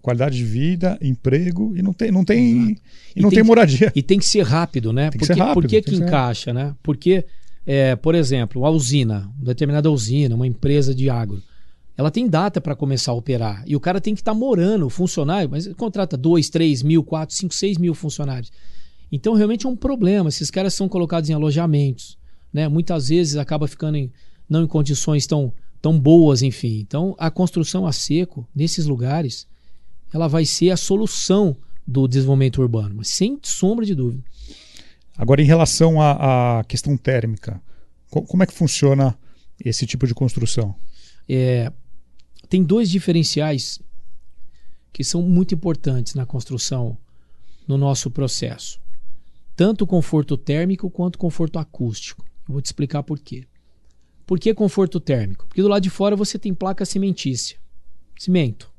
qualidade 0.00 0.36
de 0.36 0.44
vida, 0.44 0.96
emprego 1.02 1.76
e 1.76 1.82
não 1.82 1.92
tem, 1.92 2.12
não 2.12 2.24
tem, 2.24 2.78
e, 3.16 3.20
não 3.20 3.30
tem, 3.30 3.38
tem 3.38 3.42
moradia. 3.42 3.92
e 3.96 4.00
tem 4.00 4.16
que 4.16 4.26
ser 4.26 4.42
rápido, 4.42 4.92
né? 4.92 5.10
Tem 5.10 5.18
porque, 5.18 5.32
rápido, 5.32 5.54
por 5.54 5.66
que, 5.66 5.82
que 5.82 5.96
encaixa, 5.96 6.52
né? 6.52 6.72
Porque, 6.84 7.24
é, 7.66 7.96
por 7.96 8.14
exemplo, 8.14 8.64
a 8.64 8.70
usina, 8.70 9.28
uma 9.36 9.46
determinada 9.46 9.90
usina, 9.90 10.36
uma 10.36 10.46
empresa 10.46 10.94
de 10.94 11.10
agro, 11.10 11.42
ela 11.96 12.12
tem 12.12 12.28
data 12.28 12.60
para 12.60 12.76
começar 12.76 13.10
a 13.10 13.14
operar. 13.16 13.64
E 13.66 13.74
o 13.74 13.80
cara 13.80 14.00
tem 14.00 14.14
que 14.14 14.20
estar 14.20 14.34
tá 14.34 14.38
morando, 14.38 14.88
funcionário, 14.88 15.50
mas 15.50 15.66
contrata 15.74 16.16
2, 16.16 16.48
3 16.48 16.84
mil, 16.84 17.02
4, 17.02 17.34
5, 17.34 17.52
6 17.52 17.76
mil 17.76 17.92
funcionários. 17.92 18.52
Então 19.10 19.34
realmente 19.34 19.66
é 19.66 19.68
um 19.68 19.76
problema. 19.76 20.28
Esses 20.28 20.50
caras 20.50 20.74
são 20.74 20.88
colocados 20.88 21.28
em 21.30 21.32
alojamentos, 21.32 22.18
né? 22.52 22.68
Muitas 22.68 23.08
vezes 23.08 23.36
acaba 23.36 23.66
ficando 23.66 23.96
em, 23.96 24.12
não 24.48 24.64
em 24.64 24.66
condições 24.66 25.26
tão, 25.26 25.52
tão 25.80 25.98
boas, 25.98 26.42
enfim. 26.42 26.78
Então 26.80 27.14
a 27.18 27.30
construção 27.30 27.86
a 27.86 27.92
seco 27.92 28.46
nesses 28.54 28.86
lugares, 28.86 29.46
ela 30.12 30.28
vai 30.28 30.44
ser 30.44 30.70
a 30.70 30.76
solução 30.76 31.56
do 31.86 32.06
desenvolvimento 32.06 32.60
urbano, 32.60 32.96
mas 32.96 33.08
sem 33.08 33.38
sombra 33.42 33.84
de 33.84 33.94
dúvida. 33.94 34.22
Agora 35.16 35.40
em 35.40 35.46
relação 35.46 36.00
à, 36.00 36.60
à 36.60 36.64
questão 36.64 36.96
térmica, 36.96 37.60
como 38.10 38.42
é 38.42 38.46
que 38.46 38.52
funciona 38.52 39.18
esse 39.64 39.86
tipo 39.86 40.06
de 40.06 40.14
construção? 40.14 40.74
É, 41.28 41.72
tem 42.48 42.62
dois 42.62 42.90
diferenciais 42.90 43.80
que 44.92 45.02
são 45.02 45.22
muito 45.22 45.54
importantes 45.54 46.14
na 46.14 46.24
construção 46.24 46.96
no 47.66 47.76
nosso 47.76 48.10
processo 48.10 48.80
tanto 49.58 49.84
conforto 49.84 50.36
térmico 50.36 50.88
quanto 50.88 51.18
conforto 51.18 51.58
acústico. 51.58 52.24
Eu 52.48 52.52
vou 52.52 52.62
te 52.62 52.66
explicar 52.66 53.02
por 53.02 53.18
quê. 53.18 53.44
Por 54.24 54.38
que 54.38 54.54
conforto 54.54 55.00
térmico? 55.00 55.48
Porque 55.48 55.60
do 55.60 55.66
lado 55.66 55.82
de 55.82 55.90
fora 55.90 56.14
você 56.14 56.38
tem 56.38 56.54
placa 56.54 56.84
cimentícia, 56.84 57.58
cimento. 58.16 58.70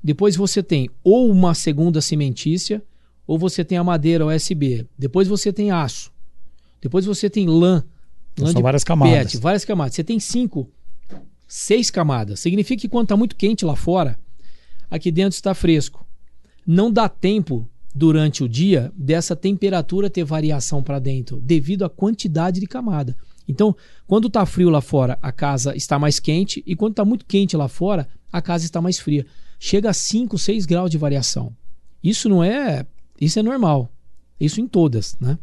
Depois 0.00 0.36
você 0.36 0.62
tem 0.62 0.88
ou 1.02 1.28
uma 1.28 1.52
segunda 1.52 2.00
cimentícia, 2.00 2.80
ou 3.26 3.40
você 3.40 3.64
tem 3.64 3.76
a 3.76 3.82
madeira 3.82 4.24
USB. 4.24 4.86
Depois 4.96 5.26
você 5.26 5.52
tem 5.52 5.72
aço. 5.72 6.12
Depois 6.80 7.04
você 7.04 7.28
tem 7.28 7.48
lã. 7.48 7.84
Então 8.34 8.46
lã 8.46 8.52
são 8.52 8.62
várias 8.62 8.84
camadas. 8.84 9.32
PET, 9.32 9.38
várias 9.38 9.64
camadas. 9.64 9.96
Você 9.96 10.04
tem 10.04 10.20
cinco, 10.20 10.70
seis 11.48 11.90
camadas. 11.90 12.38
Significa 12.38 12.82
que 12.82 12.88
quando 12.88 13.06
está 13.06 13.16
muito 13.16 13.34
quente 13.34 13.64
lá 13.64 13.74
fora, 13.74 14.16
aqui 14.88 15.10
dentro 15.10 15.34
está 15.34 15.54
fresco. 15.54 16.06
Não 16.64 16.88
dá 16.88 17.08
tempo 17.08 17.68
durante 17.98 18.44
o 18.44 18.48
dia 18.48 18.92
dessa 18.96 19.34
temperatura 19.34 20.08
ter 20.08 20.22
variação 20.22 20.84
para 20.84 21.00
dentro, 21.00 21.40
devido 21.40 21.84
à 21.84 21.90
quantidade 21.90 22.60
de 22.60 22.66
camada. 22.66 23.16
Então, 23.48 23.74
quando 24.06 24.28
está 24.28 24.46
frio 24.46 24.70
lá 24.70 24.80
fora, 24.80 25.18
a 25.20 25.32
casa 25.32 25.74
está 25.74 25.98
mais 25.98 26.20
quente, 26.20 26.62
e 26.64 26.76
quando 26.76 26.92
está 26.92 27.04
muito 27.04 27.24
quente 27.24 27.56
lá 27.56 27.66
fora, 27.66 28.06
a 28.32 28.40
casa 28.40 28.64
está 28.64 28.80
mais 28.80 29.00
fria. 29.00 29.26
Chega 29.58 29.90
a 29.90 29.92
5, 29.92 30.38
6 30.38 30.64
graus 30.64 30.90
de 30.90 30.96
variação. 30.96 31.52
Isso 32.02 32.28
não 32.28 32.44
é. 32.44 32.86
Isso 33.20 33.40
é 33.40 33.42
normal. 33.42 33.90
Isso 34.38 34.60
em 34.60 34.68
todas, 34.68 35.16
né? 35.20 35.36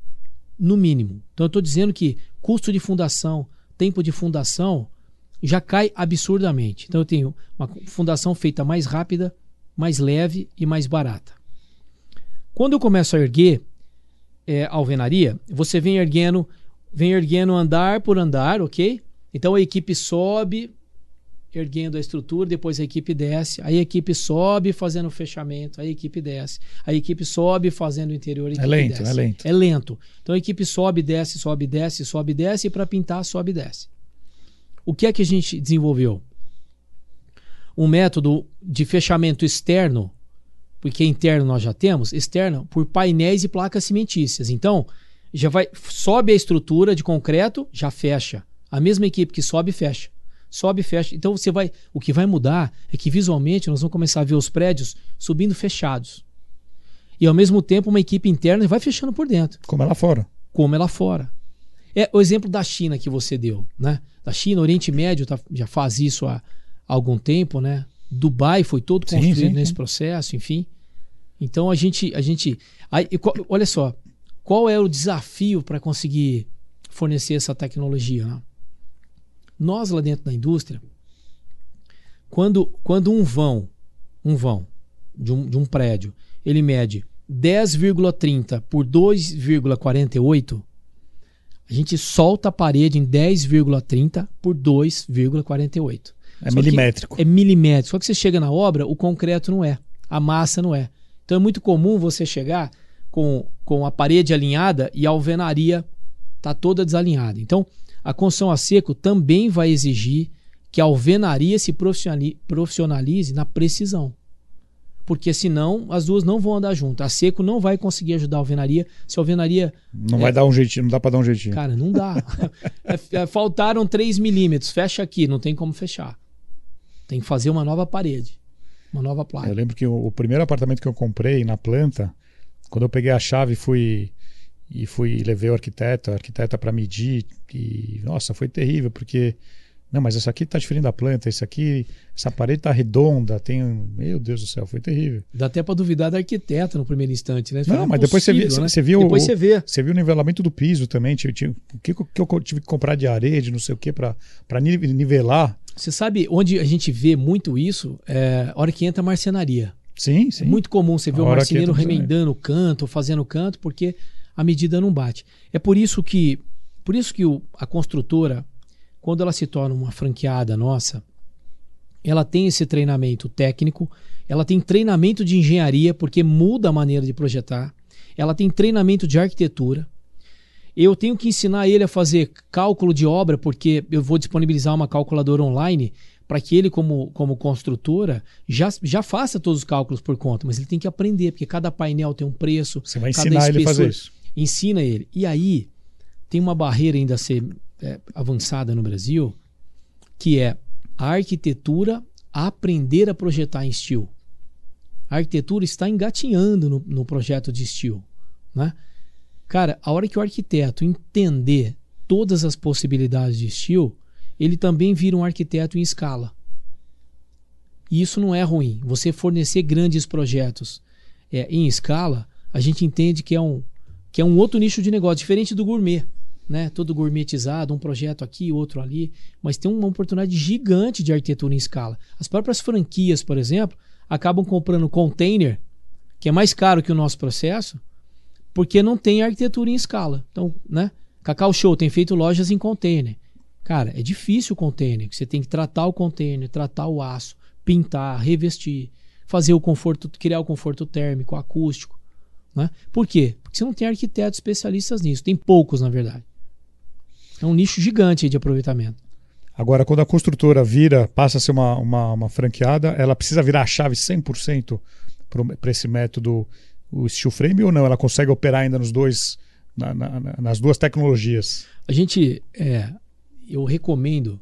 No 0.59 0.75
mínimo. 0.75 1.23
Então, 1.33 1.45
eu 1.45 1.47
estou 1.47 1.61
dizendo 1.61 1.93
que 1.93 2.17
custo 2.41 2.73
de 2.73 2.79
fundação, 2.79 3.47
tempo 3.77 4.03
de 4.03 4.11
fundação, 4.11 4.89
já 5.41 5.61
cai 5.61 5.91
absurdamente. 5.95 6.87
Então, 6.89 6.99
eu 6.99 7.05
tenho 7.05 7.33
uma 7.57 7.69
fundação 7.85 8.35
feita 8.35 8.65
mais 8.65 8.85
rápida, 8.85 9.33
mais 9.77 9.99
leve 9.99 10.49
e 10.57 10.65
mais 10.65 10.87
barata. 10.87 11.31
Quando 12.53 12.73
eu 12.73 12.79
começo 12.79 13.15
a 13.15 13.19
erguer 13.19 13.61
é, 14.47 14.65
alvenaria, 14.65 15.39
você 15.47 15.79
vem 15.79 15.97
erguendo, 15.97 16.47
vem 16.93 17.13
erguendo 17.13 17.53
andar 17.53 18.01
por 18.01 18.17
andar, 18.17 18.61
ok? 18.61 19.01
Então 19.33 19.55
a 19.55 19.61
equipe 19.61 19.93
sobe, 19.93 20.71
erguendo 21.53 21.97
a 21.97 21.99
estrutura, 21.99 22.47
depois 22.47 22.79
a 22.79 22.83
equipe 22.83 23.13
desce, 23.13 23.61
aí 23.61 23.77
a 23.79 23.81
equipe 23.81 24.13
sobe 24.13 24.73
fazendo 24.73 25.07
o 25.07 25.11
fechamento, 25.11 25.79
aí 25.79 25.87
a 25.87 25.91
equipe 25.91 26.21
desce, 26.21 26.59
a 26.85 26.93
equipe 26.93 27.23
sobe 27.25 27.71
fazendo 27.71 28.11
o 28.11 28.13
interior, 28.13 28.51
é 28.51 28.65
lento, 28.65 28.99
desce. 28.99 29.09
é 29.09 29.13
lento. 29.13 29.45
É 29.47 29.51
lento. 29.51 29.99
Então 30.21 30.35
a 30.35 30.37
equipe 30.37 30.65
sobe, 30.65 31.01
desce, 31.01 31.39
sobe, 31.39 31.65
desce, 31.65 32.05
sobe, 32.05 32.33
desce, 32.33 32.67
e 32.67 32.69
para 32.69 32.85
pintar, 32.85 33.23
sobe, 33.23 33.53
desce. 33.53 33.87
O 34.85 34.93
que 34.93 35.07
é 35.07 35.13
que 35.13 35.21
a 35.21 35.25
gente 35.25 35.59
desenvolveu? 35.59 36.21
Um 37.75 37.87
método 37.87 38.45
de 38.61 38.85
fechamento 38.85 39.43
externo, 39.43 40.11
porque 40.85 41.03
interno 41.03 41.43
nós 41.43 41.63
já 41.63 41.73
temos, 41.73 42.13
externo 42.13 42.67
por 42.69 42.85
painéis 42.85 43.43
e 43.43 43.47
placas 43.47 43.83
cimentícias. 43.85 44.51
Então, 44.51 44.85
já 45.33 45.49
vai 45.49 45.67
sobe 45.73 46.31
a 46.31 46.35
estrutura 46.35 46.93
de 46.93 47.03
concreto, 47.03 47.67
já 47.71 47.89
fecha. 47.89 48.43
A 48.69 48.79
mesma 48.79 49.07
equipe 49.07 49.33
que 49.33 49.41
sobe 49.41 49.71
fecha 49.71 50.11
sobe 50.47 50.83
fecha. 50.83 51.15
Então 51.15 51.35
você 51.35 51.51
vai, 51.51 51.71
o 51.91 51.99
que 51.99 52.13
vai 52.13 52.27
mudar 52.27 52.71
é 52.93 52.95
que 52.95 53.09
visualmente 53.09 53.67
nós 53.67 53.81
vamos 53.81 53.91
começar 53.91 54.21
a 54.21 54.23
ver 54.23 54.35
os 54.35 54.47
prédios 54.47 54.95
subindo 55.17 55.55
fechados. 55.55 56.23
E 57.19 57.25
ao 57.25 57.33
mesmo 57.33 57.63
tempo 57.63 57.89
uma 57.89 57.99
equipe 57.99 58.29
interna 58.29 58.67
vai 58.67 58.79
fechando 58.79 59.11
por 59.11 59.27
dentro. 59.27 59.59
Como 59.65 59.81
é 59.81 59.87
lá 59.87 59.95
fora. 59.95 60.27
Como 60.53 60.75
é 60.75 60.77
lá 60.77 60.87
fora. 60.87 61.31
É 61.95 62.07
o 62.13 62.21
exemplo 62.21 62.47
da 62.47 62.63
China 62.63 62.95
que 62.95 63.09
você 63.09 63.39
deu, 63.39 63.65
né? 63.77 63.99
Da 64.23 64.31
China, 64.31 64.61
Oriente 64.61 64.91
Médio 64.91 65.25
tá, 65.25 65.39
já 65.51 65.65
faz 65.65 65.99
isso 65.99 66.27
há, 66.27 66.35
há 66.35 66.93
algum 66.93 67.17
tempo, 67.17 67.59
né? 67.59 67.87
Dubai 68.09 68.63
foi 68.63 68.81
todo 68.81 69.07
construído 69.07 69.35
sim, 69.35 69.47
sim, 69.47 69.53
nesse 69.53 69.69
sim. 69.69 69.73
processo, 69.75 70.35
enfim. 70.35 70.67
Então 71.39 71.69
a 71.69 71.75
gente, 71.75 72.13
a 72.15 72.21
gente, 72.21 72.57
aí, 72.89 73.07
olha 73.49 73.65
só, 73.65 73.95
qual 74.43 74.69
é 74.69 74.79
o 74.79 74.87
desafio 74.87 75.61
para 75.61 75.79
conseguir 75.79 76.47
fornecer 76.89 77.33
essa 77.33 77.53
tecnologia? 77.53 78.25
Né? 78.25 78.41
Nós 79.59 79.89
lá 79.89 80.01
dentro 80.01 80.25
da 80.25 80.33
indústria, 80.33 80.81
quando, 82.29 82.67
quando 82.83 83.11
um 83.11 83.23
vão, 83.23 83.69
um 84.23 84.35
vão 84.35 84.67
de 85.17 85.31
um, 85.31 85.45
de 85.49 85.57
um 85.57 85.65
prédio, 85.65 86.13
ele 86.45 86.61
mede 86.61 87.05
10,30 87.31 88.61
por 88.69 88.85
2,48, 88.85 90.61
a 91.67 91.73
gente 91.73 91.97
solta 91.97 92.49
a 92.49 92.51
parede 92.51 92.99
em 92.99 93.05
10,30 93.05 94.27
por 94.41 94.55
2,48. 94.55 96.13
É 96.41 96.51
Só 96.51 96.55
milimétrico. 96.55 97.19
É 97.19 97.25
milimétrico. 97.25 97.89
Só 97.89 97.99
que 97.99 98.05
você 98.05 98.13
chega 98.13 98.39
na 98.39 98.51
obra, 98.51 98.85
o 98.85 98.95
concreto 98.95 99.49
não 99.49 99.63
é, 99.63 99.79
a 100.07 100.19
massa 100.19 100.61
não 100.61 100.75
é. 100.75 100.89
Então 101.25 101.37
é 101.37 101.39
muito 101.39 101.59
comum 101.59 101.97
você 101.97 102.25
chegar 102.25 102.71
com, 103.11 103.45
com 103.65 103.85
a 103.85 103.91
parede 103.91 104.33
alinhada 104.33 104.91
e 104.93 105.05
a 105.05 105.09
alvenaria 105.09 105.83
está 106.37 106.53
toda 106.53 106.85
desalinhada. 106.85 107.39
Então, 107.41 107.65
a 108.03 108.13
construção 108.13 108.51
a 108.51 108.57
seco 108.57 108.93
também 108.93 109.49
vai 109.49 109.71
exigir 109.71 110.29
que 110.71 110.79
a 110.79 110.83
alvenaria 110.83 111.57
se 111.57 111.73
profissionalize 111.73 113.33
na 113.33 113.45
precisão. 113.45 114.13
Porque 115.05 115.33
senão 115.33 115.87
as 115.89 116.05
duas 116.05 116.23
não 116.23 116.39
vão 116.39 116.55
andar 116.55 116.73
juntas. 116.73 117.05
A 117.05 117.09
seco 117.09 117.41
não 117.41 117.59
vai 117.59 117.77
conseguir 117.77 118.15
ajudar 118.15 118.37
a 118.37 118.39
alvenaria 118.39 118.85
se 119.07 119.19
a 119.19 119.21
alvenaria. 119.21 119.73
Não 119.93 120.17
é... 120.17 120.21
vai 120.23 120.33
dar 120.33 120.45
um 120.45 120.51
jeitinho, 120.51 120.83
não 120.83 120.91
dá 120.91 120.99
para 120.99 121.11
dar 121.11 121.19
um 121.19 121.23
jeitinho. 121.23 121.53
Cara, 121.53 121.75
não 121.75 121.91
dá. 121.91 122.21
é, 122.83 122.99
é, 123.11 123.25
faltaram 123.25 123.87
3 123.87 124.19
milímetros, 124.19 124.71
fecha 124.71 125.01
aqui, 125.01 125.27
não 125.27 125.39
tem 125.39 125.55
como 125.55 125.73
fechar. 125.73 126.17
Tem 127.07 127.19
que 127.19 127.25
fazer 127.25 127.51
uma 127.51 127.63
nova 127.63 127.85
parede, 127.85 128.39
uma 128.95 129.03
nova 129.03 129.25
placa. 129.25 129.47
Eu 129.47 129.53
lembro 129.53 129.75
que 129.75 129.85
o, 129.85 130.07
o 130.07 130.11
primeiro 130.11 130.43
apartamento 130.43 130.81
que 130.81 130.87
eu 130.87 130.93
comprei 130.93 131.43
na 131.43 131.57
planta, 131.57 132.13
quando 132.69 132.83
eu 132.83 132.89
peguei 132.89 133.11
a 133.11 133.19
chave 133.19 133.53
e 133.53 133.55
fui 133.55 134.11
e 134.69 134.85
fui 134.85 135.21
levei 135.23 135.49
o 135.49 135.53
arquiteto, 135.53 136.09
a 136.09 136.15
arquiteta 136.15 136.57
para 136.57 136.71
medir 136.71 137.25
e 137.53 138.01
nossa, 138.03 138.33
foi 138.33 138.47
terrível 138.47 138.89
porque 138.89 139.35
não, 139.95 140.01
mas 140.01 140.15
essa 140.15 140.29
aqui 140.29 140.43
está 140.43 140.59
diferente 140.59 140.83
da 140.83 140.91
planta, 140.91 141.29
esse 141.29 141.41
aqui, 141.41 141.87
essa 142.13 142.29
parede 142.29 142.59
está 142.59 142.71
redonda, 142.71 143.39
tem, 143.39 143.63
meu 143.63 144.19
Deus 144.19 144.41
do 144.41 144.47
céu, 144.47 144.67
foi 144.67 144.81
terrível. 144.81 145.23
Dá 145.33 145.45
até 145.45 145.63
para 145.63 145.73
duvidar 145.73 146.11
da 146.11 146.17
arquiteta 146.17 146.77
no 146.77 146.85
primeiro 146.85 147.13
instante, 147.13 147.53
né? 147.53 147.61
Não, 147.65 147.87
mas 147.87 148.01
depois 148.01 148.21
você, 148.21 148.33
viu, 148.33 148.61
né? 148.61 148.67
você 148.67 148.81
viu, 148.81 148.99
depois 148.99 149.23
o, 149.23 149.25
você 149.25 149.35
vê, 149.35 149.63
você 149.65 149.81
viu 149.81 149.93
o 149.93 149.95
nivelamento 149.95 150.43
do 150.43 150.51
piso 150.51 150.85
também, 150.85 151.15
o 151.15 151.17
que, 151.17 151.31
que, 151.81 151.93
que 151.93 152.21
eu 152.21 152.27
tive 152.41 152.59
que 152.59 152.67
comprar 152.67 152.95
de 152.95 153.07
areia, 153.07 153.41
de 153.41 153.51
não 153.51 153.59
sei 153.59 153.73
o 153.73 153.77
que 153.77 153.93
para 153.93 154.15
nivelar. 154.59 155.57
Você 155.75 155.91
sabe 155.91 156.27
onde 156.29 156.57
a 156.57 156.63
gente 156.63 156.91
vê 156.91 157.15
muito 157.15 157.57
isso? 157.57 157.99
É 158.07 158.51
a 158.55 158.59
hora 158.59 158.71
que 158.71 158.85
entra 158.85 159.01
a 159.01 159.05
marcenaria. 159.05 159.73
Sim, 159.97 160.31
sim. 160.31 160.45
É 160.45 160.47
muito 160.47 160.69
comum 160.69 160.97
você 160.97 161.11
ver 161.11 161.21
o 161.21 161.25
marceneiro 161.25 161.71
remendando 161.71 162.31
o 162.31 162.35
canto, 162.35 162.87
fazendo 162.87 163.21
o 163.21 163.25
canto, 163.25 163.59
porque 163.59 163.95
a 164.35 164.43
medida 164.43 164.79
não 164.81 164.91
bate. 164.91 165.25
É 165.51 165.59
por 165.59 165.77
isso 165.77 166.03
que, 166.03 166.39
por 166.83 166.95
isso 166.95 167.13
que 167.13 167.25
o, 167.25 167.41
a 167.53 167.65
construtora, 167.65 168.45
quando 168.99 169.21
ela 169.21 169.31
se 169.31 169.47
torna 169.47 169.73
uma 169.73 169.91
franqueada 169.91 170.57
nossa, 170.57 171.03
ela 172.03 172.23
tem 172.23 172.47
esse 172.47 172.65
treinamento 172.65 173.27
técnico, 173.27 173.89
ela 174.27 174.45
tem 174.45 174.59
treinamento 174.59 175.23
de 175.23 175.37
engenharia, 175.37 175.93
porque 175.93 176.23
muda 176.23 176.69
a 176.69 176.73
maneira 176.73 177.05
de 177.05 177.13
projetar, 177.13 177.73
ela 178.17 178.35
tem 178.35 178.49
treinamento 178.49 179.07
de 179.07 179.19
arquitetura. 179.19 179.87
Eu 180.75 180.95
tenho 180.95 181.15
que 181.15 181.29
ensinar 181.29 181.67
ele 181.67 181.83
a 181.83 181.87
fazer 181.87 182.31
cálculo 182.51 182.93
de 182.93 183.05
obra, 183.05 183.37
porque 183.37 183.85
eu 183.89 184.01
vou 184.01 184.17
disponibilizar 184.17 184.73
uma 184.75 184.87
calculadora 184.87 185.41
online 185.41 185.93
para 186.27 186.41
que 186.41 186.55
ele, 186.55 186.69
como, 186.69 187.11
como 187.11 187.37
construtora, 187.37 188.23
já, 188.47 188.69
já 188.81 189.03
faça 189.03 189.39
todos 189.39 189.59
os 189.59 189.63
cálculos 189.63 190.01
por 190.01 190.17
conta, 190.17 190.45
mas 190.45 190.57
ele 190.57 190.65
tem 190.65 190.79
que 190.79 190.87
aprender, 190.87 191.31
porque 191.31 191.45
cada 191.45 191.71
painel 191.71 192.13
tem 192.13 192.25
um 192.25 192.31
preço. 192.31 192.81
Você 192.83 192.99
vai 192.99 193.11
ensinar 193.11 193.47
ele 193.47 193.61
a 193.61 193.65
fazer 193.65 193.89
isso 193.89 194.15
ensina 194.35 194.81
ele. 194.83 195.07
E 195.13 195.25
aí 195.25 195.69
tem 196.29 196.41
uma 196.41 196.53
barreira 196.53 196.97
ainda 196.97 197.15
a 197.15 197.17
ser 197.17 197.43
é, 197.81 197.99
avançada 198.13 198.75
no 198.75 198.83
Brasil, 198.83 199.33
que 200.19 200.39
é 200.39 200.57
a 200.97 201.09
arquitetura 201.11 202.03
aprender 202.33 203.09
a 203.09 203.13
projetar 203.13 203.65
em 203.65 203.71
steel. 203.71 204.09
A 205.09 205.17
arquitetura 205.17 205.63
está 205.63 205.87
engatinhando 205.87 206.69
no, 206.69 206.83
no 206.85 207.05
projeto 207.05 207.51
de 207.51 207.65
steel. 207.65 208.03
Né? 208.53 208.73
Cara, 209.55 209.79
a 209.81 209.89
hora 209.89 210.05
que 210.05 210.19
o 210.19 210.21
arquiteto 210.21 210.83
entender 210.83 211.77
todas 212.05 212.43
as 212.43 212.57
possibilidades 212.57 213.37
de 213.37 213.49
steel, 213.49 213.95
ele 214.37 214.57
também 214.57 214.93
vira 214.93 215.15
um 215.15 215.23
arquiteto 215.23 215.77
em 215.77 215.81
escala. 215.81 216.33
E 217.89 218.01
isso 218.01 218.19
não 218.19 218.35
é 218.35 218.43
ruim. 218.43 218.81
Você 218.83 219.13
fornecer 219.13 219.61
grandes 219.61 220.05
projetos 220.05 220.81
é, 221.31 221.47
em 221.49 221.67
escala, 221.67 222.27
a 222.51 222.59
gente 222.59 222.83
entende 222.83 223.23
que 223.23 223.33
é 223.33 223.39
um, 223.39 223.63
que 224.11 224.19
é 224.19 224.25
um 224.25 224.35
outro 224.35 224.59
nicho 224.59 224.81
de 224.81 224.91
negócio, 224.91 225.19
diferente 225.19 225.55
do 225.55 225.63
gourmet. 225.63 226.05
Né? 226.49 226.69
Todo 226.69 226.93
gourmetizado, 226.93 227.73
um 227.73 227.79
projeto 227.79 228.25
aqui, 228.25 228.51
outro 228.51 228.81
ali, 228.81 229.13
mas 229.41 229.55
tem 229.55 229.71
uma 229.71 229.87
oportunidade 229.87 230.35
gigante 230.35 231.01
de 231.01 231.13
arquitetura 231.13 231.53
em 231.53 231.57
escala. 231.57 231.97
As 232.19 232.27
próprias 232.27 232.59
franquias, 232.59 233.23
por 233.23 233.37
exemplo, 233.37 233.77
acabam 234.09 234.43
comprando 234.43 234.89
container, 234.89 235.61
que 236.19 236.27
é 236.27 236.31
mais 236.33 236.53
caro 236.53 236.83
que 236.83 236.91
o 236.91 236.95
nosso 236.95 237.17
processo, 237.17 237.79
porque 238.55 238.81
não 238.81 238.95
tem 238.95 239.21
arquitetura 239.21 239.69
em 239.69 239.75
escala. 239.75 240.25
Então, 240.31 240.55
né? 240.67 240.89
Cacau 241.21 241.51
Show 241.51 241.75
tem 241.75 241.89
feito 241.89 242.15
lojas 242.15 242.49
em 242.49 242.57
container. 242.57 243.17
Cara, 243.65 243.91
é 243.93 244.01
difícil 244.01 244.53
o 244.53 244.55
container. 244.55 245.09
Você 245.11 245.25
tem 245.25 245.41
que 245.41 245.47
tratar 245.47 245.85
o 245.85 245.91
container, 245.91 246.47
tratar 246.47 246.87
o 246.87 247.01
aço, 247.01 247.35
pintar, 247.65 248.17
revestir, 248.17 248.89
fazer 249.27 249.53
o 249.53 249.59
conforto, 249.59 250.09
criar 250.09 250.39
o 250.39 250.45
conforto 250.45 250.85
térmico, 250.85 251.35
acústico. 251.35 251.99
Né? 252.55 252.69
Por 252.93 253.05
quê? 253.05 253.35
Porque 253.43 253.57
você 253.57 253.65
não 253.65 253.73
tem 253.73 253.89
arquitetos 253.89 254.37
especialistas 254.37 255.01
nisso. 255.01 255.21
Tem 255.21 255.35
poucos, 255.35 255.81
na 255.81 255.89
verdade. 255.89 256.23
É 257.41 257.45
um 257.45 257.53
nicho 257.53 257.81
gigante 257.81 258.29
de 258.29 258.37
aproveitamento. 258.37 259.03
Agora, 259.53 259.83
quando 259.83 259.99
a 259.99 260.05
construtora 260.05 260.63
vira, 260.63 261.09
passa 261.09 261.39
a 261.39 261.41
ser 261.41 261.51
uma, 261.51 261.77
uma, 261.77 262.13
uma 262.13 262.29
franqueada, 262.29 262.89
ela 262.89 263.17
precisa 263.17 263.43
virar 263.43 263.63
a 263.63 263.65
chave 263.65 263.95
100% 263.95 264.79
para 265.59 265.71
esse 265.71 265.89
método, 265.89 266.47
o 266.95 267.09
steel 267.09 267.29
frame, 267.29 267.61
ou 267.61 267.71
não? 267.71 267.85
Ela 267.85 267.97
consegue 267.97 268.31
operar 268.31 268.61
ainda 268.61 268.79
nos 268.79 268.91
dois, 268.91 269.37
na, 269.75 269.93
na, 269.93 270.35
nas 270.39 270.59
duas 270.61 270.77
tecnologias? 270.77 271.67
A 271.85 271.91
gente, 271.91 272.41
é, 272.53 272.89
eu 273.47 273.65
recomendo, 273.65 274.39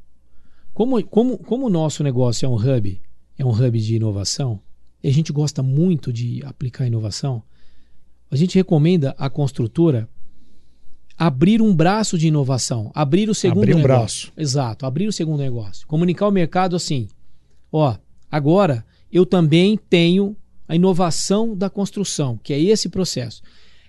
como, 0.71 1.03
como, 1.03 1.37
como 1.39 1.65
o 1.65 1.69
nosso 1.69 2.03
negócio 2.03 2.45
é 2.45 2.49
um 2.49 2.55
hub, 2.55 3.01
é 3.37 3.43
um 3.43 3.49
hub 3.49 3.79
de 3.79 3.95
inovação, 3.95 4.59
e 5.01 5.09
a 5.09 5.11
gente 5.11 5.33
gosta 5.33 5.63
muito 5.63 6.13
de 6.13 6.43
aplicar 6.45 6.85
inovação, 6.85 7.41
a 8.29 8.35
gente 8.35 8.55
recomenda 8.55 9.15
a 9.17 9.29
construtora 9.29 10.07
abrir 11.17 11.61
um 11.61 11.75
braço 11.75 12.17
de 12.17 12.27
inovação, 12.27 12.91
abrir 12.93 13.29
o 13.29 13.35
segundo 13.35 13.63
abrir 13.63 13.73
um 13.73 13.77
negócio. 13.77 14.27
braço. 14.27 14.33
Exato, 14.37 14.85
abrir 14.85 15.07
o 15.07 15.13
segundo 15.13 15.39
negócio. 15.39 15.87
Comunicar 15.87 16.25
ao 16.25 16.31
mercado 16.31 16.75
assim: 16.75 17.07
ó, 17.71 17.95
agora 18.31 18.85
eu 19.11 19.25
também 19.25 19.77
tenho 19.89 20.35
a 20.73 20.75
inovação 20.75 21.55
da 21.55 21.69
construção, 21.69 22.39
que 22.41 22.51
é 22.51 22.59
esse 22.59 22.89
processo. 22.89 23.43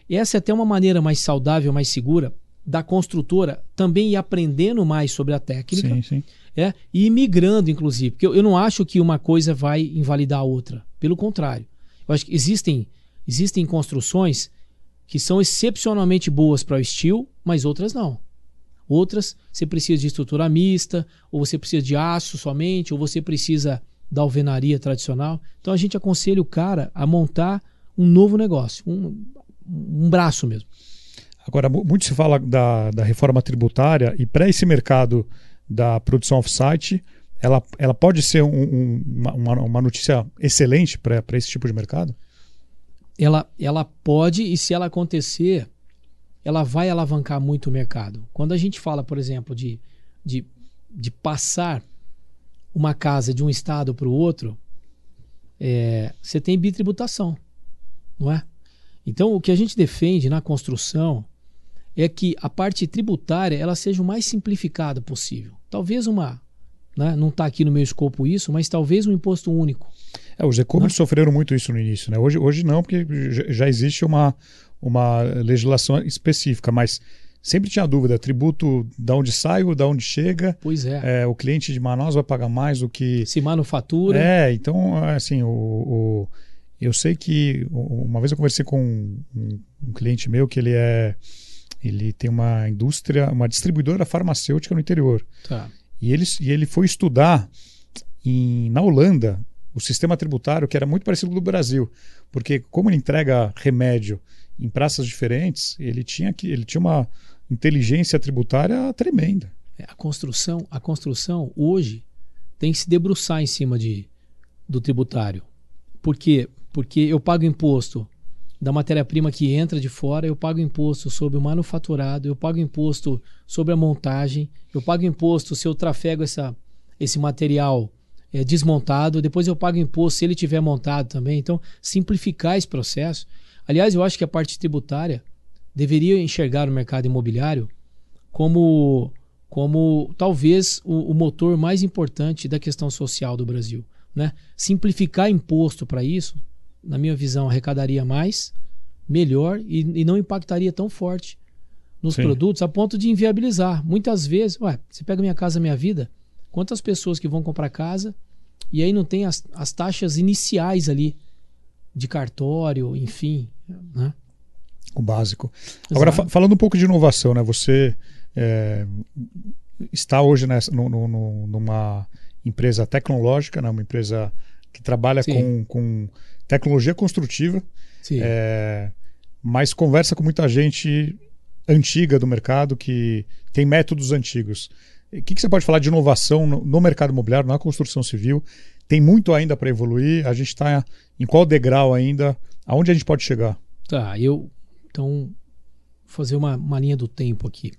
E 0.07 0.17
essa 0.17 0.37
é 0.37 0.39
até 0.39 0.53
uma 0.53 0.67
maneira 0.67 1.01
mais 1.01 1.19
saudável, 1.19 1.73
mais 1.73 1.89
segura 1.89 2.31
da 2.65 2.83
construtora 2.83 3.65
também 3.75 4.11
ir 4.11 4.17
aprendendo 4.17 4.85
mais 4.85 5.11
sobre 5.11 5.33
a 5.33 5.39
técnica. 5.41 5.89
Sim, 5.89 6.03
sim. 6.03 6.23
É, 6.55 6.75
e 6.93 7.09
migrando, 7.09 7.71
inclusive. 7.71 8.11
Porque 8.11 8.27
eu, 8.27 8.35
eu 8.35 8.43
não 8.43 8.55
acho 8.55 8.85
que 8.85 9.01
uma 9.01 9.19
coisa 9.19 9.55
vai 9.55 9.81
invalidar 9.81 10.41
a 10.41 10.43
outra. 10.43 10.85
Pelo 11.01 11.17
contrário. 11.17 11.65
Eu 12.07 12.15
acho 12.15 12.27
que 12.27 12.35
existem, 12.35 12.87
existem 13.27 13.65
construções 13.65 14.51
que 15.07 15.19
são 15.19 15.41
excepcionalmente 15.41 16.31
boas 16.31 16.63
para 16.63 16.77
o 16.77 16.85
steel, 16.85 17.27
mas 17.43 17.65
outras 17.65 17.95
não. 17.95 18.19
Outras, 18.87 19.35
você 19.51 19.65
precisa 19.65 20.03
de 20.03 20.09
estrutura 20.09 20.51
mista, 20.51 21.07
ou 21.33 21.45
você 21.45 21.57
precisa 21.57 21.83
de 21.83 21.97
aço 21.97 22.37
somente, 22.37 22.93
ou 22.93 23.01
você 23.01 23.23
precisa 23.23 23.81
da 24.11 24.23
alvenaria 24.23 24.79
tradicional. 24.79 25.41
Então 25.61 25.73
a 25.73 25.77
gente 25.77 25.97
aconselha 25.97 26.41
o 26.41 26.45
cara 26.45 26.91
a 26.95 27.07
montar 27.07 27.63
um 27.97 28.07
novo 28.07 28.37
negócio, 28.37 28.85
um, 28.87 29.25
um 29.67 30.11
braço 30.11 30.47
mesmo. 30.47 30.69
Agora, 31.47 31.69
muito 31.69 32.05
se 32.05 32.15
fala 32.15 32.39
da, 32.39 32.91
da 32.91 33.05
reforma 33.05 33.43
tributária 33.43 34.15
e 34.19 34.25
para 34.25 34.49
esse 34.49 34.65
mercado 34.65 35.27
da 35.69 36.01
produção 36.01 36.39
off-site, 36.39 37.05
ela, 37.41 37.63
ela 37.79 37.93
pode 37.93 38.23
ser 38.23 38.43
um, 38.43 38.49
um, 38.49 39.03
uma, 39.35 39.61
uma 39.61 39.83
notícia 39.83 40.27
excelente 40.41 40.99
para 40.99 41.23
esse 41.37 41.49
tipo 41.49 41.67
de 41.67 41.73
mercado? 41.73 42.15
ela, 43.19 43.49
ela 43.59 43.85
pode, 43.85 44.43
e 44.43 44.57
se 44.57 44.75
ela 44.75 44.87
acontecer, 44.87 45.69
ela 46.45 46.63
vai 46.63 46.91
alavancar 46.91 47.41
muito 47.41 47.69
o 47.69 47.73
mercado. 47.73 48.27
Quando 48.33 48.53
a 48.53 48.57
gente 48.57 48.81
fala, 48.81 49.03
por 49.05 49.19
exemplo, 49.19 49.55
de, 49.55 49.81
de, 50.25 50.45
de 50.91 51.11
passar 51.11 51.83
uma 52.75 52.93
casa 52.93 53.33
de 53.33 53.45
um 53.45 53.49
estado 53.49 53.95
para 53.95 54.09
o 54.09 54.13
outro, 54.13 54.59
é, 55.61 56.13
você 56.21 56.41
tem 56.41 56.59
bitributação, 56.59 57.37
não 58.19 58.33
é? 58.33 58.43
Então, 59.07 59.33
o 59.33 59.41
que 59.41 59.53
a 59.53 59.55
gente 59.55 59.77
defende 59.77 60.29
na 60.29 60.41
construção 60.41 61.25
é 61.97 62.09
que 62.09 62.35
a 62.41 62.51
parte 62.51 62.87
tributária 62.87 63.57
ela 63.57 63.77
seja 63.77 64.03
o 64.03 64.05
mais 64.05 64.25
simplificada 64.27 65.01
possível. 65.01 65.53
Talvez 65.71 66.07
uma, 66.07 66.41
né, 66.97 67.15
não 67.15 67.29
está 67.29 67.45
aqui 67.45 67.65
no 67.65 67.71
meu 67.71 67.83
escopo 67.83 68.27
isso, 68.27 68.53
mas 68.53 68.69
talvez 68.69 69.07
um 69.07 69.13
imposto 69.13 69.53
único. 69.53 69.87
É, 70.37 70.45
os 70.45 70.59
e-commerce 70.59 70.97
sofreram 70.97 71.31
muito 71.31 71.55
isso 71.55 71.73
no 71.73 71.79
início, 71.79 72.11
né? 72.11 72.19
Hoje, 72.19 72.39
hoje 72.39 72.65
não, 72.65 72.83
porque 72.83 73.07
já 73.53 73.69
existe 73.69 74.05
uma, 74.05 74.35
uma 74.81 75.23
legislação 75.23 75.99
específica, 76.03 76.73
mas 76.73 77.01
sempre 77.45 77.69
tinha 77.69 77.87
dúvida, 77.87 78.19
tributo 78.19 78.89
da 78.99 79.15
onde 79.15 79.31
sai 79.31 79.63
ou 79.63 79.75
da 79.75 79.87
onde 79.87 80.03
chega. 80.03 80.57
Pois 80.63 80.87
é. 80.87 81.21
é. 81.21 81.27
O 81.27 81.35
cliente 81.35 81.75
de 81.75 81.79
Manaus 81.79 82.15
vai 82.15 82.25
pagar 82.25 82.49
mais 82.49 82.81
do 82.81 82.89
que... 82.89 83.27
Se 83.27 83.39
manufatura. 83.43 84.19
É, 84.19 84.53
então, 84.55 84.97
assim, 85.05 85.43
o, 85.43 85.49
o 85.49 86.29
eu 86.81 86.93
sei 86.93 87.15
que 87.15 87.67
uma 87.71 88.19
vez 88.19 88.33
eu 88.33 88.37
conversei 88.37 88.65
com 88.65 88.83
um, 88.83 89.61
um, 89.87 89.93
cliente 89.93 90.31
meu 90.31 90.49
que 90.49 90.59
ele 90.59 90.73
é... 90.73 91.15
Ele 91.83 92.15
tem 92.15 92.31
uma 92.31 92.67
indústria, 92.67 93.31
uma 93.31 93.47
distribuidora 93.47 94.07
farmacêutica 94.07 94.75
no 94.75 94.81
interior. 94.81 95.25
Tá. 95.47 95.71
E 96.01 96.15
ele, 96.15 96.25
e 96.41 96.51
ele 96.51 96.65
foi 96.65 96.87
estudar 96.87 97.47
em, 98.25 98.71
na 98.71 98.81
Holanda 98.81 99.39
o 99.75 99.81
sistema 99.81 100.17
tributário 100.17 100.67
que 100.67 100.79
era 100.79 100.87
muito 100.87 101.05
parecido 101.05 101.29
com 101.31 101.37
o 101.37 101.41
do 101.41 101.45
Brasil, 101.45 101.93
porque 102.33 102.65
como 102.71 102.89
ele 102.89 102.97
entrega 102.97 103.53
remédio 103.55 104.19
em 104.59 104.69
praças 104.69 105.05
diferentes, 105.05 105.77
ele 105.79 106.03
tinha 106.03 106.33
que 106.33 106.49
ele 106.49 106.65
tinha 106.65 106.81
uma 106.81 107.07
inteligência 107.51 108.19
tributária 108.19 108.93
tremenda. 108.93 109.53
É, 109.79 109.85
a 109.85 109.95
construção, 109.95 110.67
a 110.71 110.79
construção 110.79 111.53
hoje 111.57 112.05
tem 112.59 112.73
que 112.73 112.79
se 112.79 112.89
debruçar 112.89 113.43
em 113.43 113.47
cima 113.47 113.79
de, 113.79 114.09
do 114.69 114.81
tributário. 114.81 115.43
Por 116.01 116.17
quê? 116.17 116.49
Porque 116.73 117.01
eu 117.01 117.21
pago 117.21 117.45
imposto 117.45 118.07
da 118.61 118.73
matéria-prima 118.73 119.31
que 119.31 119.53
entra 119.53 119.79
de 119.79 119.89
fora, 119.89 120.27
eu 120.27 120.35
pago 120.35 120.59
imposto 120.59 121.11
sobre 121.11 121.37
o 121.37 121.41
manufaturado, 121.41 122.27
eu 122.27 122.35
pago 122.35 122.59
imposto 122.59 123.21
sobre 123.47 123.75
a 123.75 123.77
montagem, 123.77 124.49
eu 124.73 124.81
pago 124.81 125.05
imposto 125.05 125.55
se 125.55 125.69
eu 125.69 125.75
trafego 125.75 126.23
essa, 126.23 126.57
esse 126.99 127.19
material 127.19 127.93
é, 128.33 128.43
desmontado, 128.43 129.21
depois 129.21 129.47
eu 129.47 129.55
pago 129.55 129.77
imposto 129.77 130.19
se 130.19 130.25
ele 130.25 130.35
tiver 130.35 130.61
montado 130.61 131.09
também. 131.09 131.39
Então, 131.39 131.61
simplificar 131.83 132.57
esse 132.57 132.67
processo. 132.67 133.27
Aliás, 133.67 133.95
eu 133.95 134.03
acho 134.03 134.17
que 134.17 134.25
a 134.25 134.29
parte 134.29 134.59
tributária 134.59 135.23
deveria 135.75 136.19
enxergar 136.19 136.69
o 136.69 136.73
mercado 136.73 137.07
imobiliário 137.07 137.69
como, 138.31 139.13
como 139.49 140.15
talvez 140.17 140.81
o, 140.85 141.11
o 141.11 141.15
motor 141.15 141.57
mais 141.57 141.83
importante 141.83 142.49
da 142.49 142.59
questão 142.59 142.91
social 142.91 143.37
do 143.37 143.45
Brasil. 143.45 143.85
Né? 144.15 144.33
Simplificar 144.57 145.29
imposto 145.29 145.85
para 145.85 146.05
isso, 146.05 146.37
na 146.83 146.99
minha 146.99 147.17
visão, 147.17 147.49
arrecadaria 147.49 148.05
mais, 148.05 148.53
melhor 149.09 149.61
e, 149.61 150.01
e 150.01 150.05
não 150.05 150.17
impactaria 150.17 150.73
tão 150.73 150.89
forte 150.89 151.39
nos 152.03 152.15
Sim. 152.15 152.23
produtos 152.23 152.63
a 152.63 152.69
ponto 152.69 152.97
de 152.97 153.09
inviabilizar. 153.09 153.85
Muitas 153.85 154.27
vezes, 154.27 154.61
ué, 154.61 154.79
você 154.91 155.03
pega 155.03 155.23
Minha 155.23 155.35
Casa 155.35 155.59
Minha 155.59 155.77
Vida, 155.77 156.11
quantas 156.51 156.81
pessoas 156.81 157.19
que 157.19 157.27
vão 157.27 157.43
comprar 157.43 157.71
casa 157.71 158.15
e 158.73 158.83
aí 158.83 158.93
não 158.93 159.05
tem 159.05 159.25
as, 159.25 159.45
as 159.53 159.73
taxas 159.73 160.17
iniciais 160.19 160.89
ali 160.89 161.17
de 161.95 162.09
cartório, 162.09 162.97
enfim. 162.97 163.49
Né? 163.95 164.13
O 164.95 165.03
básico. 165.03 165.53
Exato. 165.65 165.95
Agora, 165.95 166.13
fa 166.13 166.29
falando 166.29 166.53
um 166.53 166.57
pouco 166.57 166.79
de 166.79 166.85
inovação, 166.85 167.35
né? 167.35 167.43
Você 167.43 167.95
é, 168.37 168.87
está 169.93 170.23
hoje 170.23 170.47
nessa, 170.47 170.71
no, 170.71 170.89
no, 170.89 171.47
numa 171.47 172.07
empresa 172.45 172.87
tecnológica, 172.87 173.61
né? 173.63 173.71
uma 173.71 173.83
empresa 173.83 174.33
que 174.73 174.83
trabalha 174.83 175.23
com, 175.25 175.65
com 175.65 176.09
tecnologia 176.47 176.95
construtiva, 176.95 177.63
é, 178.11 178.91
mas 179.43 179.73
conversa 179.73 180.15
com 180.15 180.23
muita 180.23 180.49
gente 180.49 181.17
antiga 181.67 182.19
do 182.19 182.27
mercado 182.27 182.77
que 182.77 183.25
tem 183.53 183.65
métodos 183.65 184.13
antigos. 184.13 184.69
O 185.13 185.23
que, 185.23 185.35
que 185.35 185.41
você 185.41 185.49
pode 185.49 185.65
falar 185.65 185.79
de 185.79 185.89
inovação 185.89 186.47
no, 186.47 186.65
no 186.65 186.81
mercado 186.81 187.11
imobiliário, 187.11 187.49
na 187.49 187.59
construção 187.59 188.03
civil? 188.03 188.43
Tem 188.89 189.01
muito 189.01 189.33
ainda 189.33 189.57
para 189.57 189.71
evoluir? 189.71 190.27
A 190.27 190.35
gente 190.35 190.49
está 190.49 190.85
em 191.19 191.25
qual 191.25 191.47
degrau 191.47 191.95
ainda? 191.95 192.37
Aonde 192.67 192.91
a 192.91 192.95
gente 192.95 193.05
pode 193.05 193.23
chegar? 193.23 193.57
Tá, 193.89 194.19
eu. 194.19 194.51
Então, 194.95 195.35
fazer 196.07 196.37
uma, 196.37 196.57
uma 196.57 196.79
linha 196.79 196.97
do 196.97 197.09
tempo 197.09 197.49
aqui. 197.49 197.73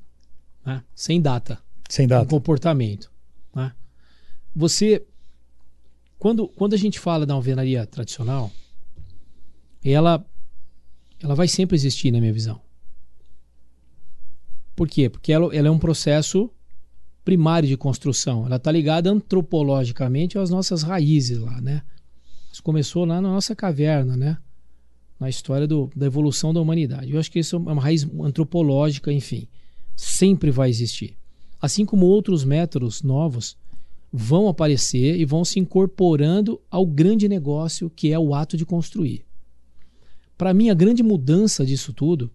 Né? 0.66 0.84
Sem 0.94 1.22
data. 1.22 1.58
Sem 1.88 2.06
data. 2.06 2.26
Um 2.26 2.28
comportamento. 2.28 3.10
Né? 3.56 3.72
Você. 4.54 5.08
Quando, 6.20 6.50
quando 6.50 6.74
a 6.74 6.78
gente 6.78 7.00
fala 7.00 7.26
da 7.26 7.34
alvenaria 7.34 7.86
tradicional, 7.86 8.52
ela, 9.82 10.26
ela 11.24 11.36
vai 11.36 11.48
sempre 11.48 11.78
existir 11.78 12.12
na 12.12 12.20
minha 12.20 12.34
visão. 12.34 12.62
Por 14.76 14.90
quê? 14.90 15.10
Porque 15.10 15.32
ela, 15.32 15.56
ela 15.56 15.70
é 15.70 15.72
um 15.72 15.80
processo 15.80 16.52
primário 17.24 17.70
de 17.70 17.78
construção. 17.78 18.46
Ela 18.46 18.58
está 18.58 18.74
ligada 18.74 19.10
antropologicamente 19.10 20.38
às 20.38 20.50
nossas 20.50 20.84
raízes 20.84 21.38
lá, 21.38 21.62
né? 21.62 21.82
Isso 22.52 22.62
começou 22.62 23.06
lá 23.06 23.22
na 23.22 23.30
nossa 23.30 23.56
caverna, 23.56 24.18
né? 24.18 24.38
Na 25.20 25.30
história 25.30 25.66
do, 25.66 25.90
da 25.96 26.06
evolução 26.06 26.54
da 26.54 26.60
humanidade. 26.60 27.12
Eu 27.12 27.20
acho 27.20 27.32
que 27.32 27.40
isso 27.40 27.56
é 27.56 27.60
uma 27.60 27.82
raiz 27.82 28.08
antropológica, 28.22 29.12
enfim. 29.12 29.48
Sempre 29.96 30.52
vai 30.52 30.70
existir. 30.70 31.18
Assim 31.62 31.86
como 31.86 32.06
outros 32.06 32.44
métodos 32.44 33.02
novos 33.02 33.58
vão 34.12 34.48
aparecer 34.48 35.20
e 35.20 35.26
vão 35.26 35.44
se 35.44 35.60
incorporando 35.60 36.62
ao 36.70 36.86
grande 36.86 37.28
negócio 37.28 37.90
que 37.90 38.12
é 38.12 38.20
o 38.20 38.34
ato 38.34 38.56
de 38.56 38.66
construir. 38.66 39.26
Para 40.38 40.54
mim, 40.54 40.70
a 40.70 40.74
grande 40.74 41.02
mudança 41.02 41.66
disso 41.66 41.94
tudo 41.94 42.32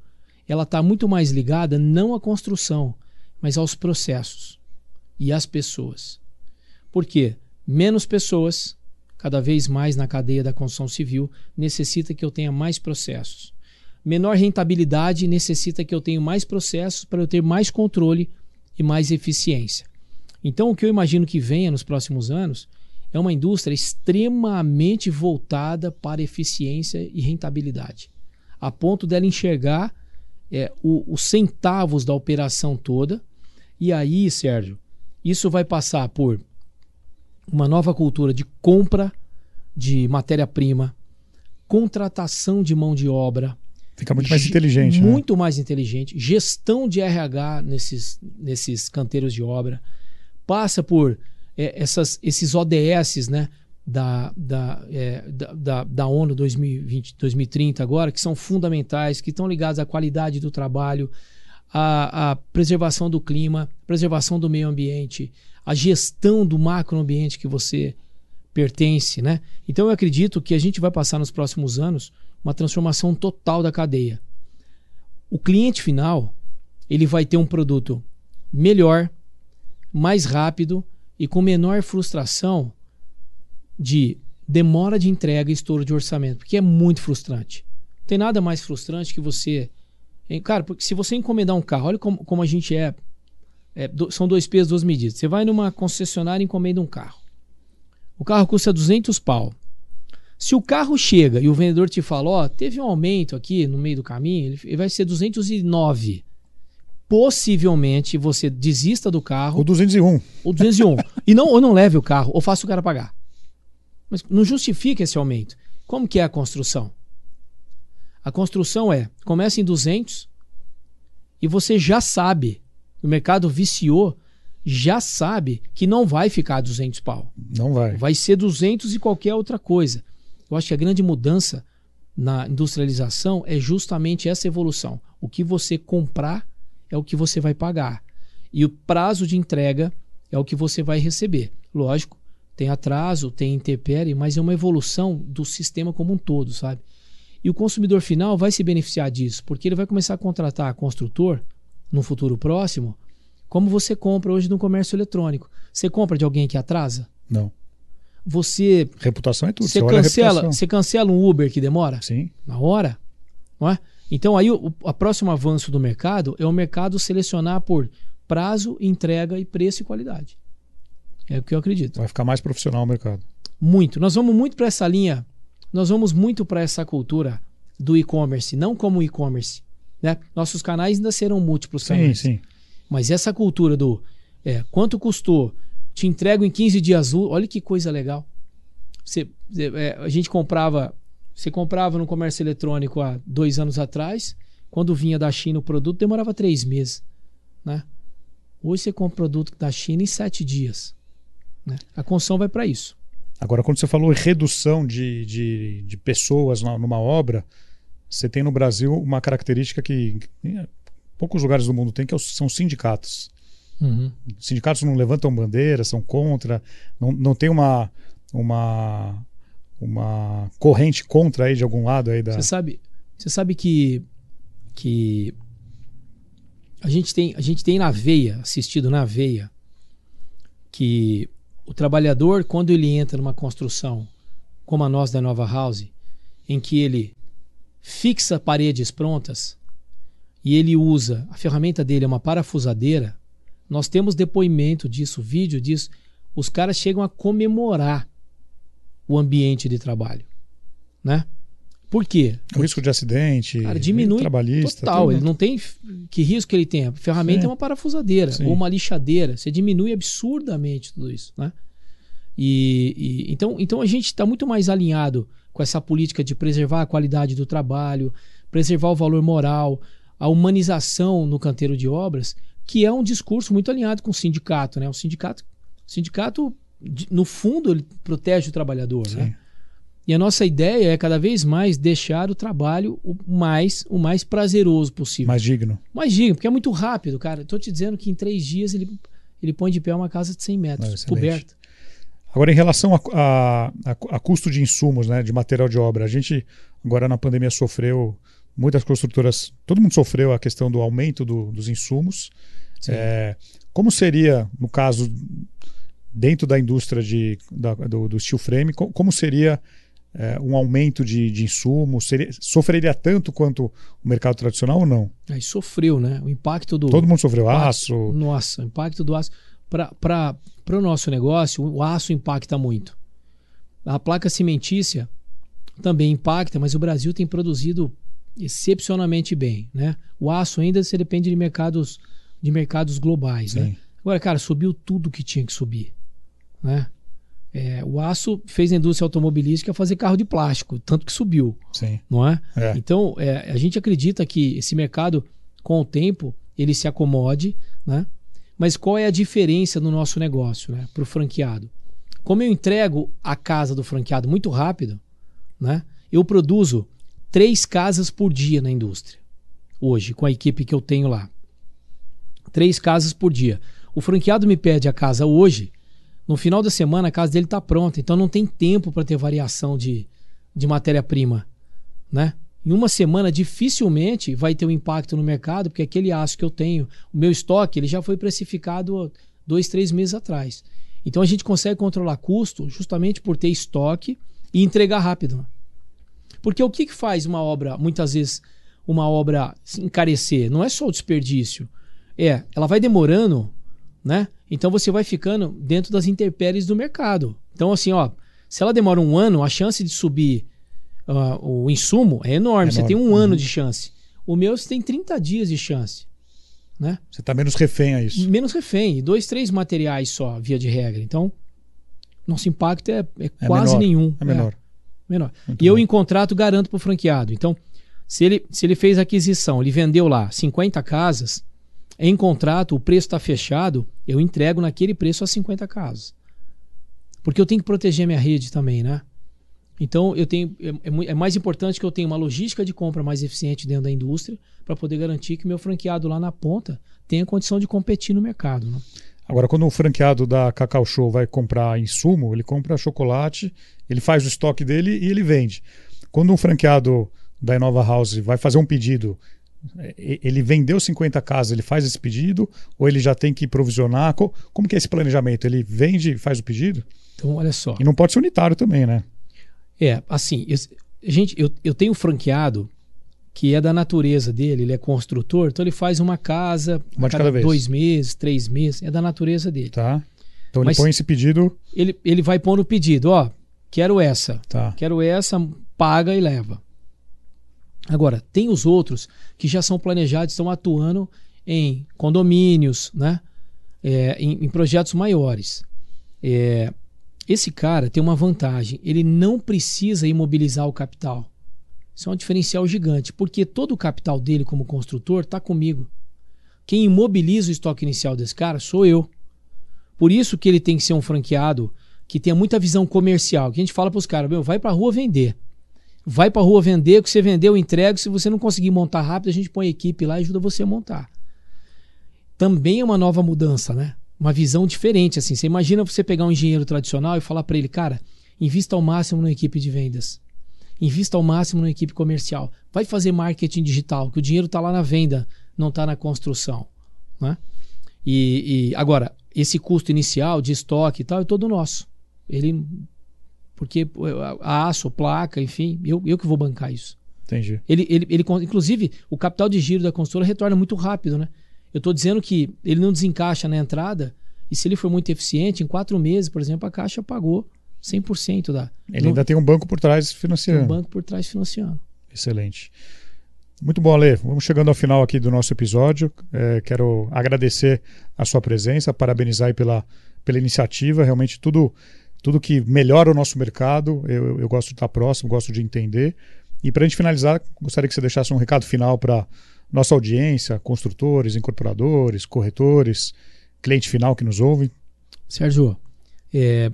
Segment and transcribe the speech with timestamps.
[0.48, 2.94] ela está muito mais ligada não à construção,
[3.40, 4.58] mas aos processos
[5.18, 6.18] e às pessoas.
[6.90, 7.36] Por quê?
[7.64, 8.76] Menos pessoas,
[9.20, 13.52] cada vez mais na cadeia da construção civil, necessita que eu tenha mais processos.
[14.02, 18.30] Menor rentabilidade necessita que eu tenha mais processos para eu ter mais controle
[18.78, 19.84] e mais eficiência.
[20.42, 22.66] Então, o que eu imagino que venha nos próximos anos
[23.12, 28.10] é uma indústria extremamente voltada para eficiência e rentabilidade,
[28.58, 29.94] a ponto dela enxergar
[30.50, 33.20] é, os centavos da operação toda.
[33.78, 34.78] E aí, Sérgio,
[35.22, 36.40] isso vai passar por
[37.52, 39.12] uma nova cultura de compra
[39.76, 40.94] de matéria-prima,
[41.66, 43.56] contratação de mão de obra.
[43.96, 45.00] Fica muito mais inteligente.
[45.00, 45.06] Né?
[45.06, 45.38] Muito né?
[45.38, 46.18] mais inteligente.
[46.18, 49.80] Gestão de RH nesses, nesses canteiros de obra.
[50.46, 51.18] Passa por
[51.56, 53.48] é, essas, esses ODS né,
[53.86, 59.78] da, da, é, da, da, ONU 2020, 2030 agora, que são fundamentais, que estão ligados
[59.78, 61.10] à qualidade do trabalho,
[61.72, 65.32] à, à preservação do clima, preservação do meio ambiente,
[65.64, 67.94] a gestão do macroambiente que você
[68.52, 69.40] pertence, né?
[69.68, 72.12] Então eu acredito que a gente vai passar nos próximos anos
[72.42, 74.20] uma transformação total da cadeia.
[75.30, 76.34] O cliente final,
[76.88, 78.02] ele vai ter um produto
[78.52, 79.08] melhor,
[79.92, 80.84] mais rápido
[81.18, 82.72] e com menor frustração
[83.78, 87.64] de demora de entrega e estouro de orçamento, porque é muito frustrante.
[88.00, 89.70] Não tem nada mais frustrante que você.
[90.38, 92.94] Cara, porque se você encomendar um carro, olha como, como a gente é
[93.74, 95.16] é, do, são dois pesos, duas medidas.
[95.16, 97.18] Você vai numa concessionária e encomenda um carro.
[98.18, 99.52] O carro custa 200 pau.
[100.38, 103.66] Se o carro chega e o vendedor te fala, ó, oh, teve um aumento aqui
[103.66, 106.24] no meio do caminho, ele vai ser 209.
[107.08, 109.58] Possivelmente você desista do carro.
[109.58, 110.20] Ou 201.
[110.44, 110.96] Ou 201.
[111.26, 113.14] e não, ou não leve o carro, ou faça o cara pagar.
[114.08, 115.56] Mas não justifica esse aumento.
[115.86, 116.92] Como que é a construção?
[118.24, 120.28] A construção é, começa em 200
[121.40, 122.62] e você já sabe
[123.02, 124.16] o mercado viciou,
[124.64, 127.32] já sabe que não vai ficar 200 pau.
[127.56, 127.96] Não vai.
[127.96, 130.04] Vai ser 200 e qualquer outra coisa.
[130.50, 131.64] Eu acho que a grande mudança
[132.16, 135.00] na industrialização é justamente essa evolução.
[135.20, 136.46] O que você comprar
[136.90, 138.02] é o que você vai pagar.
[138.52, 139.92] E o prazo de entrega
[140.30, 141.52] é o que você vai receber.
[141.74, 142.18] Lógico,
[142.56, 146.82] tem atraso, tem intempérie, mas é uma evolução do sistema como um todo, sabe?
[147.42, 151.40] E o consumidor final vai se beneficiar disso, porque ele vai começar a contratar construtor
[151.90, 152.96] no futuro próximo,
[153.48, 155.50] como você compra hoje no comércio eletrônico.
[155.72, 157.08] Você compra de alguém que atrasa?
[157.28, 157.50] Não.
[158.24, 158.88] Você.
[158.98, 159.68] Reputação é tudo.
[159.68, 162.00] Você, você cancela, você cancela um Uber que demora?
[162.02, 162.30] Sim.
[162.46, 162.98] Na hora?
[163.58, 163.78] Não é?
[164.10, 167.88] Então, aí, o, o próximo avanço do mercado é o mercado selecionar por
[168.26, 170.38] prazo, entrega e preço e qualidade.
[171.28, 171.98] É o que eu acredito.
[171.98, 173.22] Vai ficar mais profissional o mercado.
[173.60, 174.00] Muito.
[174.00, 175.24] Nós vamos muito para essa linha,
[175.72, 177.40] nós vamos muito para essa cultura
[177.78, 179.62] do e-commerce, não como e-commerce,
[180.02, 180.18] né?
[180.34, 182.20] Nossos canais ainda serão múltiplos canais.
[182.20, 182.40] Sim, sim.
[182.88, 184.02] Mas essa cultura do
[184.44, 185.54] é, quanto custou,
[185.94, 188.26] te entrego em 15 dias, olha que coisa legal.
[189.04, 190.94] Você, é, a gente comprava,
[191.34, 194.36] você comprava no comércio eletrônico há dois anos atrás,
[194.70, 197.02] quando vinha da China o produto, demorava três meses.
[197.64, 197.82] Né?
[198.62, 200.94] Hoje você compra produto da China em sete dias.
[201.64, 201.76] Né?
[201.94, 202.96] A construção vai para isso.
[203.40, 207.44] Agora, quando você falou em redução de, de, de pessoas numa obra,
[208.08, 210.18] você tem no Brasil uma característica que
[211.16, 213.30] poucos lugares do mundo têm, que é são sindicatos.
[213.80, 214.12] Uhum.
[214.38, 216.62] Sindicatos não levantam bandeira, são contra,
[217.00, 217.90] não, não tem uma,
[218.32, 219.26] uma,
[219.80, 222.32] uma corrente contra aí de algum lado aí da.
[222.32, 222.78] Você sabe,
[223.16, 224.02] você sabe que
[224.74, 225.34] que
[226.80, 229.50] a gente tem a gente tem na veia assistido na veia
[230.70, 231.28] que
[231.70, 234.04] o trabalhador quando ele entra numa construção
[234.66, 235.86] como a nós da Nova House,
[236.48, 237.14] em que ele
[237.80, 239.56] fixa paredes prontas
[240.44, 243.16] e ele usa, a ferramenta dele é uma parafusadeira,
[243.68, 245.90] nós temos depoimento disso, vídeo disso.
[246.34, 248.08] Os caras chegam a comemorar
[249.06, 250.24] o ambiente de trabalho,
[251.04, 251.24] né?
[251.90, 252.38] Por quê?
[252.56, 254.86] O risco de acidente, cara, diminui trabalhista.
[254.86, 255.60] Total, ele não tem
[256.08, 256.86] que risco que ele tem.
[256.86, 257.46] A ferramenta Sim.
[257.46, 258.44] é uma parafusadeira Sim.
[258.46, 259.36] ou uma lixadeira.
[259.36, 261.52] Você diminui absurdamente tudo isso, né?
[262.38, 266.82] E, e então, então a gente está muito mais alinhado com essa política de preservar
[266.82, 268.14] a qualidade do trabalho,
[268.52, 269.82] preservar o valor moral,
[270.16, 274.78] a humanização no canteiro de obras, que é um discurso muito alinhado com o sindicato,
[274.78, 274.88] né?
[274.88, 276.54] O sindicato, o sindicato
[277.10, 279.10] no fundo, ele protege o trabalhador, né?
[279.10, 279.16] Sim.
[279.16, 279.36] né?
[280.06, 284.24] E a nossa ideia é cada vez mais deixar o trabalho o mais, o mais
[284.24, 285.28] prazeroso possível.
[285.28, 285.78] Mais digno.
[285.94, 287.42] Mais digno, porque é muito rápido, cara.
[287.42, 288.88] Estou te dizendo que em três dias ele,
[289.42, 291.54] ele põe de pé uma casa de 100 metros, coberta.
[292.32, 296.08] Agora, em relação a, a, a, custo de insumos, né, de material de obra, a
[296.08, 296.46] gente
[296.84, 298.16] agora na pandemia sofreu
[298.56, 302.30] muitas construtoras, todo mundo sofreu a questão do aumento do, dos insumos.
[302.88, 303.36] É,
[303.72, 305.12] como seria, no caso,
[306.12, 309.60] dentro da indústria de, da, do, do steel frame, como seria
[310.14, 312.08] é, um aumento de, de insumos?
[312.08, 313.72] Seria, sofreria tanto quanto o
[314.08, 315.10] mercado tradicional ou não?
[315.28, 316.20] Aí sofreu, né?
[316.24, 316.88] O impacto do.
[316.88, 318.12] Todo mundo sofreu aço.
[318.12, 319.30] Nossa, o impacto do aço.
[319.68, 320.36] Para
[320.72, 322.98] o nosso negócio, o aço impacta muito.
[323.84, 325.08] A placa cimentícia
[325.80, 327.92] também impacta, mas o Brasil tem produzido
[328.38, 329.96] excepcionalmente bem, né?
[330.18, 331.98] O aço ainda você depende de mercados
[332.42, 333.76] de mercados globais, né?
[334.00, 335.92] Agora, cara, subiu tudo que tinha que subir,
[336.62, 336.86] né?
[337.52, 341.98] É, o aço fez a indústria automobilística fazer carro de plástico, tanto que subiu, Sim.
[342.08, 342.40] não é?
[342.56, 342.74] É.
[342.76, 345.24] Então, é, a gente acredita que esse mercado,
[345.62, 348.06] com o tempo, ele se acomode, né?
[348.56, 350.86] Mas qual é a diferença no nosso negócio, né?
[350.92, 351.68] Para o franqueado?
[352.22, 355.00] Como eu entrego a casa do franqueado muito rápido,
[355.58, 355.82] né?
[356.12, 356.86] Eu produzo
[357.30, 359.18] três casas por dia na indústria.
[359.80, 361.30] Hoje, com a equipe que eu tenho lá.
[362.52, 363.60] Três casas por dia.
[363.94, 365.72] O franqueado me pede a casa hoje,
[366.30, 369.16] no final da semana a casa dele está pronta, então não tem tempo para ter
[369.16, 370.06] variação de,
[370.54, 371.44] de matéria-prima,
[372.10, 372.34] né?
[372.64, 376.50] Em uma semana dificilmente vai ter um impacto no mercado, porque aquele aço que eu
[376.50, 379.10] tenho, o meu estoque, ele já foi precificado
[379.44, 380.62] dois, três meses atrás.
[381.04, 384.16] Então a gente consegue controlar custo justamente por ter estoque
[384.54, 385.44] e entregar rápido.
[386.40, 388.40] Porque o que, que faz uma obra, muitas vezes,
[388.86, 390.48] uma obra encarecer?
[390.48, 391.68] Não é só o desperdício.
[392.16, 393.52] É, ela vai demorando,
[394.04, 394.28] né?
[394.50, 397.36] Então você vai ficando dentro das intempéries do mercado.
[397.54, 398.10] Então, assim, ó,
[398.48, 400.46] se ela demora um ano, a chance de subir
[401.06, 402.70] uh, o insumo é enorme.
[402.70, 403.16] É você tem um uhum.
[403.16, 403.92] ano de chance.
[404.26, 406.06] O meu você tem 30 dias de chance.
[406.78, 406.98] Né?
[407.10, 408.28] Você está menos refém a isso.
[408.30, 409.02] Menos refém.
[409.02, 411.02] Dois, três materiais só, via de regra.
[411.02, 411.30] Então,
[412.26, 413.78] nosso impacto é, é, é quase menor.
[413.78, 414.16] nenhum.
[414.18, 414.52] É menor.
[414.52, 415.32] É menor.
[415.46, 415.74] Muito e bom.
[415.74, 417.32] eu, em contrato, garanto para o franqueado.
[417.32, 417.56] Então,
[418.08, 421.44] se ele, se ele fez aquisição, ele vendeu lá 50 casas,
[422.08, 426.14] em contrato, o preço está fechado, eu entrego naquele preço as 50 casas.
[427.22, 429.02] Porque eu tenho que proteger minha rede também, né?
[429.78, 433.02] Então, eu tenho é, é, é mais importante que eu tenha uma logística de compra
[433.02, 437.26] mais eficiente dentro da indústria para poder garantir que meu franqueado lá na ponta tenha
[437.26, 438.66] condição de competir no mercado.
[438.66, 438.78] Né?
[439.28, 443.54] Agora, quando o franqueado da Cacau Show vai comprar insumo, ele compra chocolate,
[443.88, 445.62] ele faz o estoque dele e ele vende.
[446.10, 449.18] Quando um franqueado da Inova House vai fazer um pedido
[449.98, 452.48] ele vendeu 50 casas, ele faz esse pedido
[452.78, 454.14] ou ele já tem que provisionar?
[454.14, 455.46] Como que é esse planejamento?
[455.46, 456.82] Ele vende e faz o pedido?
[457.14, 457.76] Então, olha só.
[457.78, 459.04] E não pode ser unitário também, né?
[459.80, 460.56] É, assim, eu,
[461.02, 462.68] gente, eu, eu tenho franqueado
[463.32, 467.16] que é da natureza dele, ele é construtor, então ele faz uma casa uma de
[467.16, 467.44] cada vez.
[467.44, 469.70] dois meses, três meses, é da natureza dele.
[469.70, 470.02] Tá.
[470.50, 471.56] Então Mas ele põe esse pedido.
[471.74, 473.30] Ele, ele vai pôr no pedido, ó,
[473.70, 474.74] quero essa, tá.
[474.76, 475.40] quero essa,
[475.78, 476.60] paga e leva.
[477.90, 481.10] Agora, tem os outros que já são planejados, estão atuando
[481.44, 483.20] em condomínios, né?
[483.82, 485.64] É, em, em, projetos maiores.
[486.22, 486.72] É,
[487.26, 491.28] esse cara tem uma vantagem, ele não precisa imobilizar o capital.
[491.92, 495.90] Isso é um diferencial gigante, porque todo o capital dele como construtor está comigo.
[496.64, 499.10] Quem imobiliza o estoque inicial desse cara sou eu.
[499.98, 501.74] Por isso que ele tem que ser um franqueado
[502.06, 503.50] que tenha muita visão comercial.
[503.50, 505.36] Que a gente fala para os caras, meu, vai para a rua vender
[506.04, 507.98] vai para a rua vender, que você vendeu, entrega.
[507.98, 510.62] Se você não conseguir montar rápido, a gente põe a equipe lá e ajuda você
[510.62, 511.10] a montar.
[512.36, 513.94] Também é uma nova mudança, né?
[514.18, 515.34] Uma visão diferente, assim.
[515.34, 518.00] Você imagina você pegar um engenheiro tradicional e falar para ele, cara,
[518.40, 520.20] invista ao máximo na equipe de vendas.
[520.80, 522.50] Invista ao máximo na equipe comercial.
[522.72, 526.66] Vai fazer marketing digital, que o dinheiro está lá na venda, não está na construção.
[527.20, 527.36] Né?
[528.04, 531.86] E, e agora, esse custo inicial de estoque e tal é todo nosso.
[532.28, 532.64] Ele
[533.60, 533.86] porque
[534.40, 536.96] a aço, placa, enfim, eu, eu que vou bancar isso.
[537.24, 537.60] Entendi.
[537.68, 541.28] Ele, ele, ele, inclusive, o capital de giro da construtora retorna muito rápido, né?
[541.74, 544.14] Eu estou dizendo que ele não desencaixa na entrada
[544.50, 547.46] e se ele for muito eficiente, em quatro meses, por exemplo, a Caixa pagou
[547.82, 548.70] 100% da...
[548.90, 550.64] Ele ainda tem um banco por trás financiando.
[550.64, 551.78] Um banco por trás financiando.
[552.10, 552.72] Excelente.
[553.60, 554.16] Muito bom, Ale.
[554.16, 556.10] Vamos chegando ao final aqui do nosso episódio.
[556.32, 557.82] É, quero agradecer
[558.16, 559.84] a sua presença, parabenizar pela,
[560.24, 561.04] pela iniciativa.
[561.04, 561.74] Realmente tudo
[562.22, 566.14] tudo que melhora o nosso mercado, eu, eu gosto de estar próximo, gosto de entender.
[566.62, 569.26] E para a gente finalizar, gostaria que você deixasse um recado final para
[569.72, 573.14] nossa audiência, construtores, incorporadores, corretores,
[573.62, 574.70] cliente final que nos ouve.
[575.28, 575.76] Sérgio,
[576.34, 576.70] é,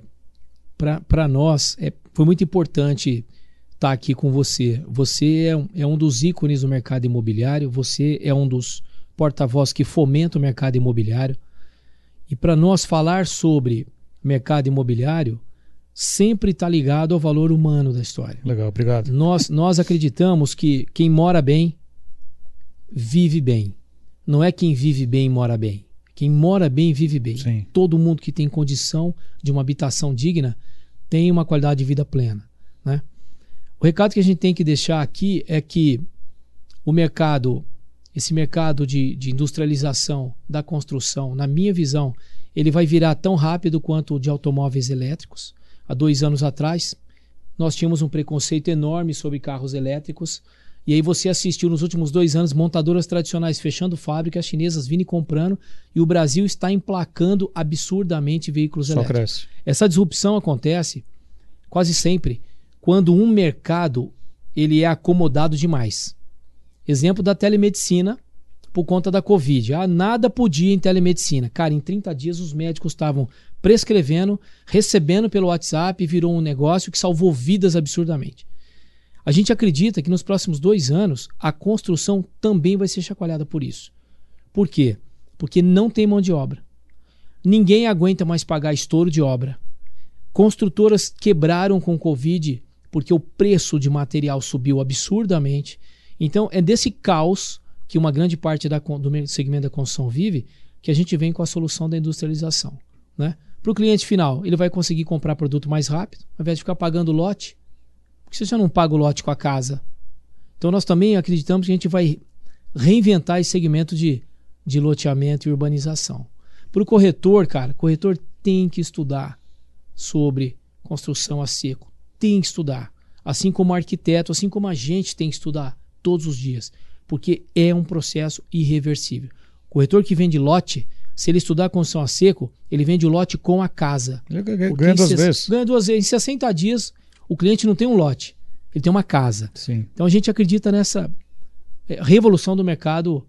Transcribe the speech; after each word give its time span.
para 1.07 1.27
nós 1.27 1.77
é, 1.79 1.93
foi 2.13 2.25
muito 2.25 2.43
importante 2.43 3.25
estar 3.73 3.91
aqui 3.91 4.13
com 4.13 4.31
você. 4.31 4.83
Você 4.87 5.45
é 5.45 5.55
um, 5.55 5.69
é 5.75 5.87
um 5.87 5.97
dos 5.97 6.23
ícones 6.23 6.61
do 6.61 6.67
mercado 6.67 7.05
imobiliário, 7.05 7.69
você 7.69 8.19
é 8.21 8.33
um 8.33 8.47
dos 8.47 8.83
porta-voz 9.15 9.71
que 9.71 9.83
fomenta 9.83 10.37
o 10.37 10.41
mercado 10.41 10.75
imobiliário. 10.75 11.37
E 12.29 12.35
para 12.35 12.55
nós 12.55 12.83
falar 12.83 13.25
sobre 13.25 13.87
mercado 14.27 14.67
imobiliário 14.67 15.39
sempre 15.93 16.51
está 16.51 16.69
ligado 16.69 17.13
ao 17.13 17.19
valor 17.19 17.51
humano 17.51 17.91
da 17.91 18.01
história. 18.01 18.39
Legal, 18.45 18.67
obrigado. 18.67 19.11
Nós, 19.11 19.49
nós 19.49 19.79
acreditamos 19.79 20.53
que 20.53 20.85
quem 20.93 21.09
mora 21.09 21.41
bem 21.41 21.75
vive 22.91 23.41
bem. 23.41 23.73
Não 24.25 24.43
é 24.43 24.51
quem 24.51 24.73
vive 24.73 25.07
bem 25.07 25.29
mora 25.29 25.57
bem. 25.57 25.85
Quem 26.13 26.29
mora 26.29 26.69
bem 26.69 26.93
vive 26.93 27.19
bem. 27.19 27.37
Sim. 27.37 27.65
Todo 27.73 27.97
mundo 27.97 28.21
que 28.21 28.31
tem 28.31 28.47
condição 28.47 29.13
de 29.41 29.51
uma 29.51 29.61
habitação 29.61 30.13
digna 30.13 30.57
tem 31.09 31.31
uma 31.31 31.45
qualidade 31.45 31.79
de 31.79 31.85
vida 31.85 32.03
plena. 32.03 32.47
Né? 32.83 33.01
O 33.79 33.85
recado 33.85 34.13
que 34.13 34.19
a 34.19 34.23
gente 34.23 34.37
tem 34.37 34.53
que 34.53 34.63
deixar 34.63 35.01
aqui 35.01 35.43
é 35.47 35.61
que 35.61 36.01
o 36.85 36.91
mercado, 36.91 37.65
esse 38.15 38.33
mercado 38.33 38.85
de, 38.85 39.15
de 39.15 39.31
industrialização 39.31 40.33
da 40.49 40.61
construção, 40.61 41.33
na 41.33 41.47
minha 41.47 41.73
visão, 41.73 42.13
ele 42.57 42.71
vai 42.71 42.87
virar 42.87 43.13
tão 43.13 43.35
rápido 43.35 43.79
quanto 43.79 44.15
o 44.15 44.19
de 44.19 44.31
automóveis 44.31 44.89
elétricos. 44.89 45.53
Há 45.87 45.93
dois 45.93 46.23
anos 46.23 46.41
atrás, 46.41 46.95
nós 47.55 47.75
tínhamos 47.75 48.01
um 48.01 48.09
preconceito 48.09 48.67
enorme 48.69 49.13
sobre 49.13 49.39
carros 49.39 49.75
elétricos. 49.75 50.41
E 50.87 50.91
aí 50.91 50.99
você 50.99 51.29
assistiu 51.29 51.69
nos 51.69 51.83
últimos 51.83 52.09
dois 52.09 52.35
anos 52.35 52.53
montadoras 52.53 53.05
tradicionais 53.05 53.59
fechando 53.59 53.95
fábricas, 53.95 54.43
chinesas 54.43 54.87
vindo 54.87 55.01
e 55.01 55.05
comprando, 55.05 55.59
e 55.93 56.01
o 56.01 56.05
Brasil 56.07 56.47
está 56.47 56.71
emplacando 56.71 57.51
absurdamente 57.53 58.49
veículos 58.49 58.87
Só 58.87 58.93
elétricos. 58.93 59.15
cresce. 59.15 59.47
Essa 59.63 59.87
disrupção 59.87 60.35
acontece 60.35 61.05
quase 61.69 61.93
sempre 61.93 62.41
quando 62.81 63.13
um 63.13 63.27
mercado 63.27 64.11
ele 64.55 64.81
é 64.81 64.87
acomodado 64.87 65.55
demais. 65.55 66.15
Exemplo 66.87 67.21
da 67.21 67.35
telemedicina 67.35 68.17
por 68.77 68.85
conta 68.85 69.09
da 69.09 69.23
Covid. 69.23 69.73
Ah, 69.73 69.87
nada 69.87 70.29
podia 70.29 70.71
em 70.71 70.77
telemedicina. 70.77 71.49
Cara, 71.49 71.73
em 71.73 71.79
30 71.79 72.13
dias 72.13 72.39
os 72.39 72.53
médicos 72.53 72.91
estavam 72.91 73.27
prescrevendo, 73.59 74.39
recebendo 74.67 75.31
pelo 75.31 75.47
WhatsApp 75.47 76.05
virou 76.05 76.31
um 76.31 76.41
negócio 76.41 76.91
que 76.91 76.99
salvou 76.99 77.33
vidas 77.33 77.75
absurdamente. 77.75 78.45
A 79.25 79.31
gente 79.31 79.51
acredita 79.51 79.99
que 79.99 80.11
nos 80.11 80.21
próximos 80.21 80.59
dois 80.59 80.91
anos 80.91 81.27
a 81.39 81.51
construção 81.51 82.23
também 82.39 82.77
vai 82.77 82.87
ser 82.87 83.01
chacoalhada 83.01 83.47
por 83.47 83.63
isso. 83.63 83.91
Por 84.53 84.67
quê? 84.67 84.95
Porque 85.39 85.59
não 85.59 85.89
tem 85.89 86.05
mão 86.05 86.21
de 86.21 86.31
obra. 86.31 86.63
Ninguém 87.43 87.87
aguenta 87.87 88.25
mais 88.25 88.43
pagar 88.43 88.75
estouro 88.75 89.09
de 89.09 89.23
obra. 89.23 89.57
Construtoras 90.31 91.09
quebraram 91.09 91.81
com 91.81 91.97
Covid 91.97 92.61
porque 92.91 93.11
o 93.11 93.19
preço 93.19 93.79
de 93.79 93.89
material 93.89 94.39
subiu 94.39 94.79
absurdamente. 94.79 95.79
Então 96.19 96.47
é 96.51 96.61
desse 96.61 96.91
caos 96.91 97.59
que 97.87 97.97
uma 97.97 98.11
grande 98.11 98.35
parte 98.35 98.67
da, 98.67 98.79
do 98.79 99.27
segmento 99.27 99.63
da 99.63 99.69
construção 99.69 100.09
vive 100.09 100.45
que 100.81 100.91
a 100.91 100.93
gente 100.93 101.15
vem 101.17 101.31
com 101.31 101.41
a 101.41 101.45
solução 101.45 101.89
da 101.89 101.97
industrialização. 101.97 102.77
Né? 103.17 103.35
Para 103.61 103.71
o 103.71 103.75
cliente 103.75 104.05
final, 104.05 104.45
ele 104.45 104.55
vai 104.55 104.69
conseguir 104.69 105.03
comprar 105.03 105.35
produto 105.35 105.69
mais 105.69 105.87
rápido, 105.87 106.23
ao 106.37 106.43
invés 106.43 106.57
de 106.57 106.61
ficar 106.61 106.75
pagando 106.75 107.11
lote. 107.11 107.57
Porque 108.23 108.37
você 108.37 108.45
já 108.45 108.57
não 108.57 108.69
paga 108.69 108.93
o 108.93 108.97
lote 108.97 109.23
com 109.23 109.31
a 109.31 109.35
casa. 109.35 109.81
Então 110.57 110.71
nós 110.71 110.85
também 110.85 111.15
acreditamos 111.15 111.65
que 111.65 111.71
a 111.71 111.75
gente 111.75 111.87
vai 111.87 112.19
reinventar 112.75 113.39
esse 113.39 113.49
segmento 113.49 113.95
de, 113.95 114.21
de 114.65 114.79
loteamento 114.79 115.47
e 115.47 115.51
urbanização. 115.51 116.27
Para 116.71 116.83
o 116.83 116.85
corretor, 116.85 117.47
cara, 117.47 117.73
corretor 117.73 118.17
tem 118.43 118.69
que 118.69 118.81
estudar 118.81 119.39
sobre 119.95 120.57
construção 120.83 121.41
a 121.41 121.47
seco. 121.47 121.91
Tem 122.19 122.39
que 122.39 122.47
estudar. 122.47 122.91
Assim 123.23 123.51
como 123.51 123.73
arquiteto, 123.73 124.31
assim 124.31 124.49
como 124.49 124.67
a 124.67 124.73
gente 124.73 125.15
tem 125.15 125.29
que 125.29 125.35
estudar 125.35 125.77
todos 126.01 126.25
os 126.27 126.37
dias. 126.37 126.71
Porque 127.07 127.43
é 127.55 127.73
um 127.73 127.83
processo 127.83 128.43
irreversível. 128.51 129.29
Corretor 129.69 130.03
que 130.03 130.15
vende 130.15 130.37
lote, 130.37 130.87
se 131.15 131.31
ele 131.31 131.37
estudar 131.37 131.69
construção 131.69 132.01
a 132.01 132.07
seco, 132.07 132.51
ele 132.69 132.83
vende 132.83 133.05
o 133.05 133.09
lote 133.09 133.37
com 133.37 133.61
a 133.61 133.69
casa. 133.69 134.21
Ganha 134.29 134.95
duas 134.95 135.11
vezes. 135.11 135.49
Ganha 135.49 135.65
duas 135.65 135.87
vezes. 135.87 136.05
Em 136.05 136.09
60 136.09 136.51
dias, 136.53 136.93
o 137.27 137.35
cliente 137.35 137.65
não 137.65 137.75
tem 137.75 137.87
um 137.87 137.95
lote, 137.95 138.35
ele 138.73 138.81
tem 138.81 138.89
uma 138.89 139.03
casa. 139.03 139.49
Sim. 139.53 139.85
Então 139.93 140.05
a 140.05 140.09
gente 140.09 140.29
acredita 140.29 140.71
nessa 140.71 141.09
é, 141.89 142.01
revolução 142.01 142.55
do 142.55 142.63
mercado 142.63 143.25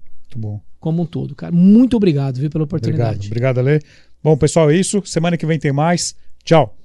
como 0.79 1.03
um 1.03 1.07
todo. 1.07 1.35
Cara, 1.35 1.53
muito 1.53 1.97
obrigado 1.97 2.39
viu, 2.39 2.51
pela 2.51 2.65
oportunidade. 2.65 3.29
Obrigado, 3.29 3.59
obrigado, 3.59 3.83
Ale. 3.83 3.83
Bom, 4.23 4.37
pessoal, 4.37 4.71
é 4.71 4.77
isso. 4.77 5.03
Semana 5.05 5.37
que 5.37 5.47
vem 5.47 5.59
tem 5.59 5.73
mais. 5.73 6.15
Tchau. 6.45 6.77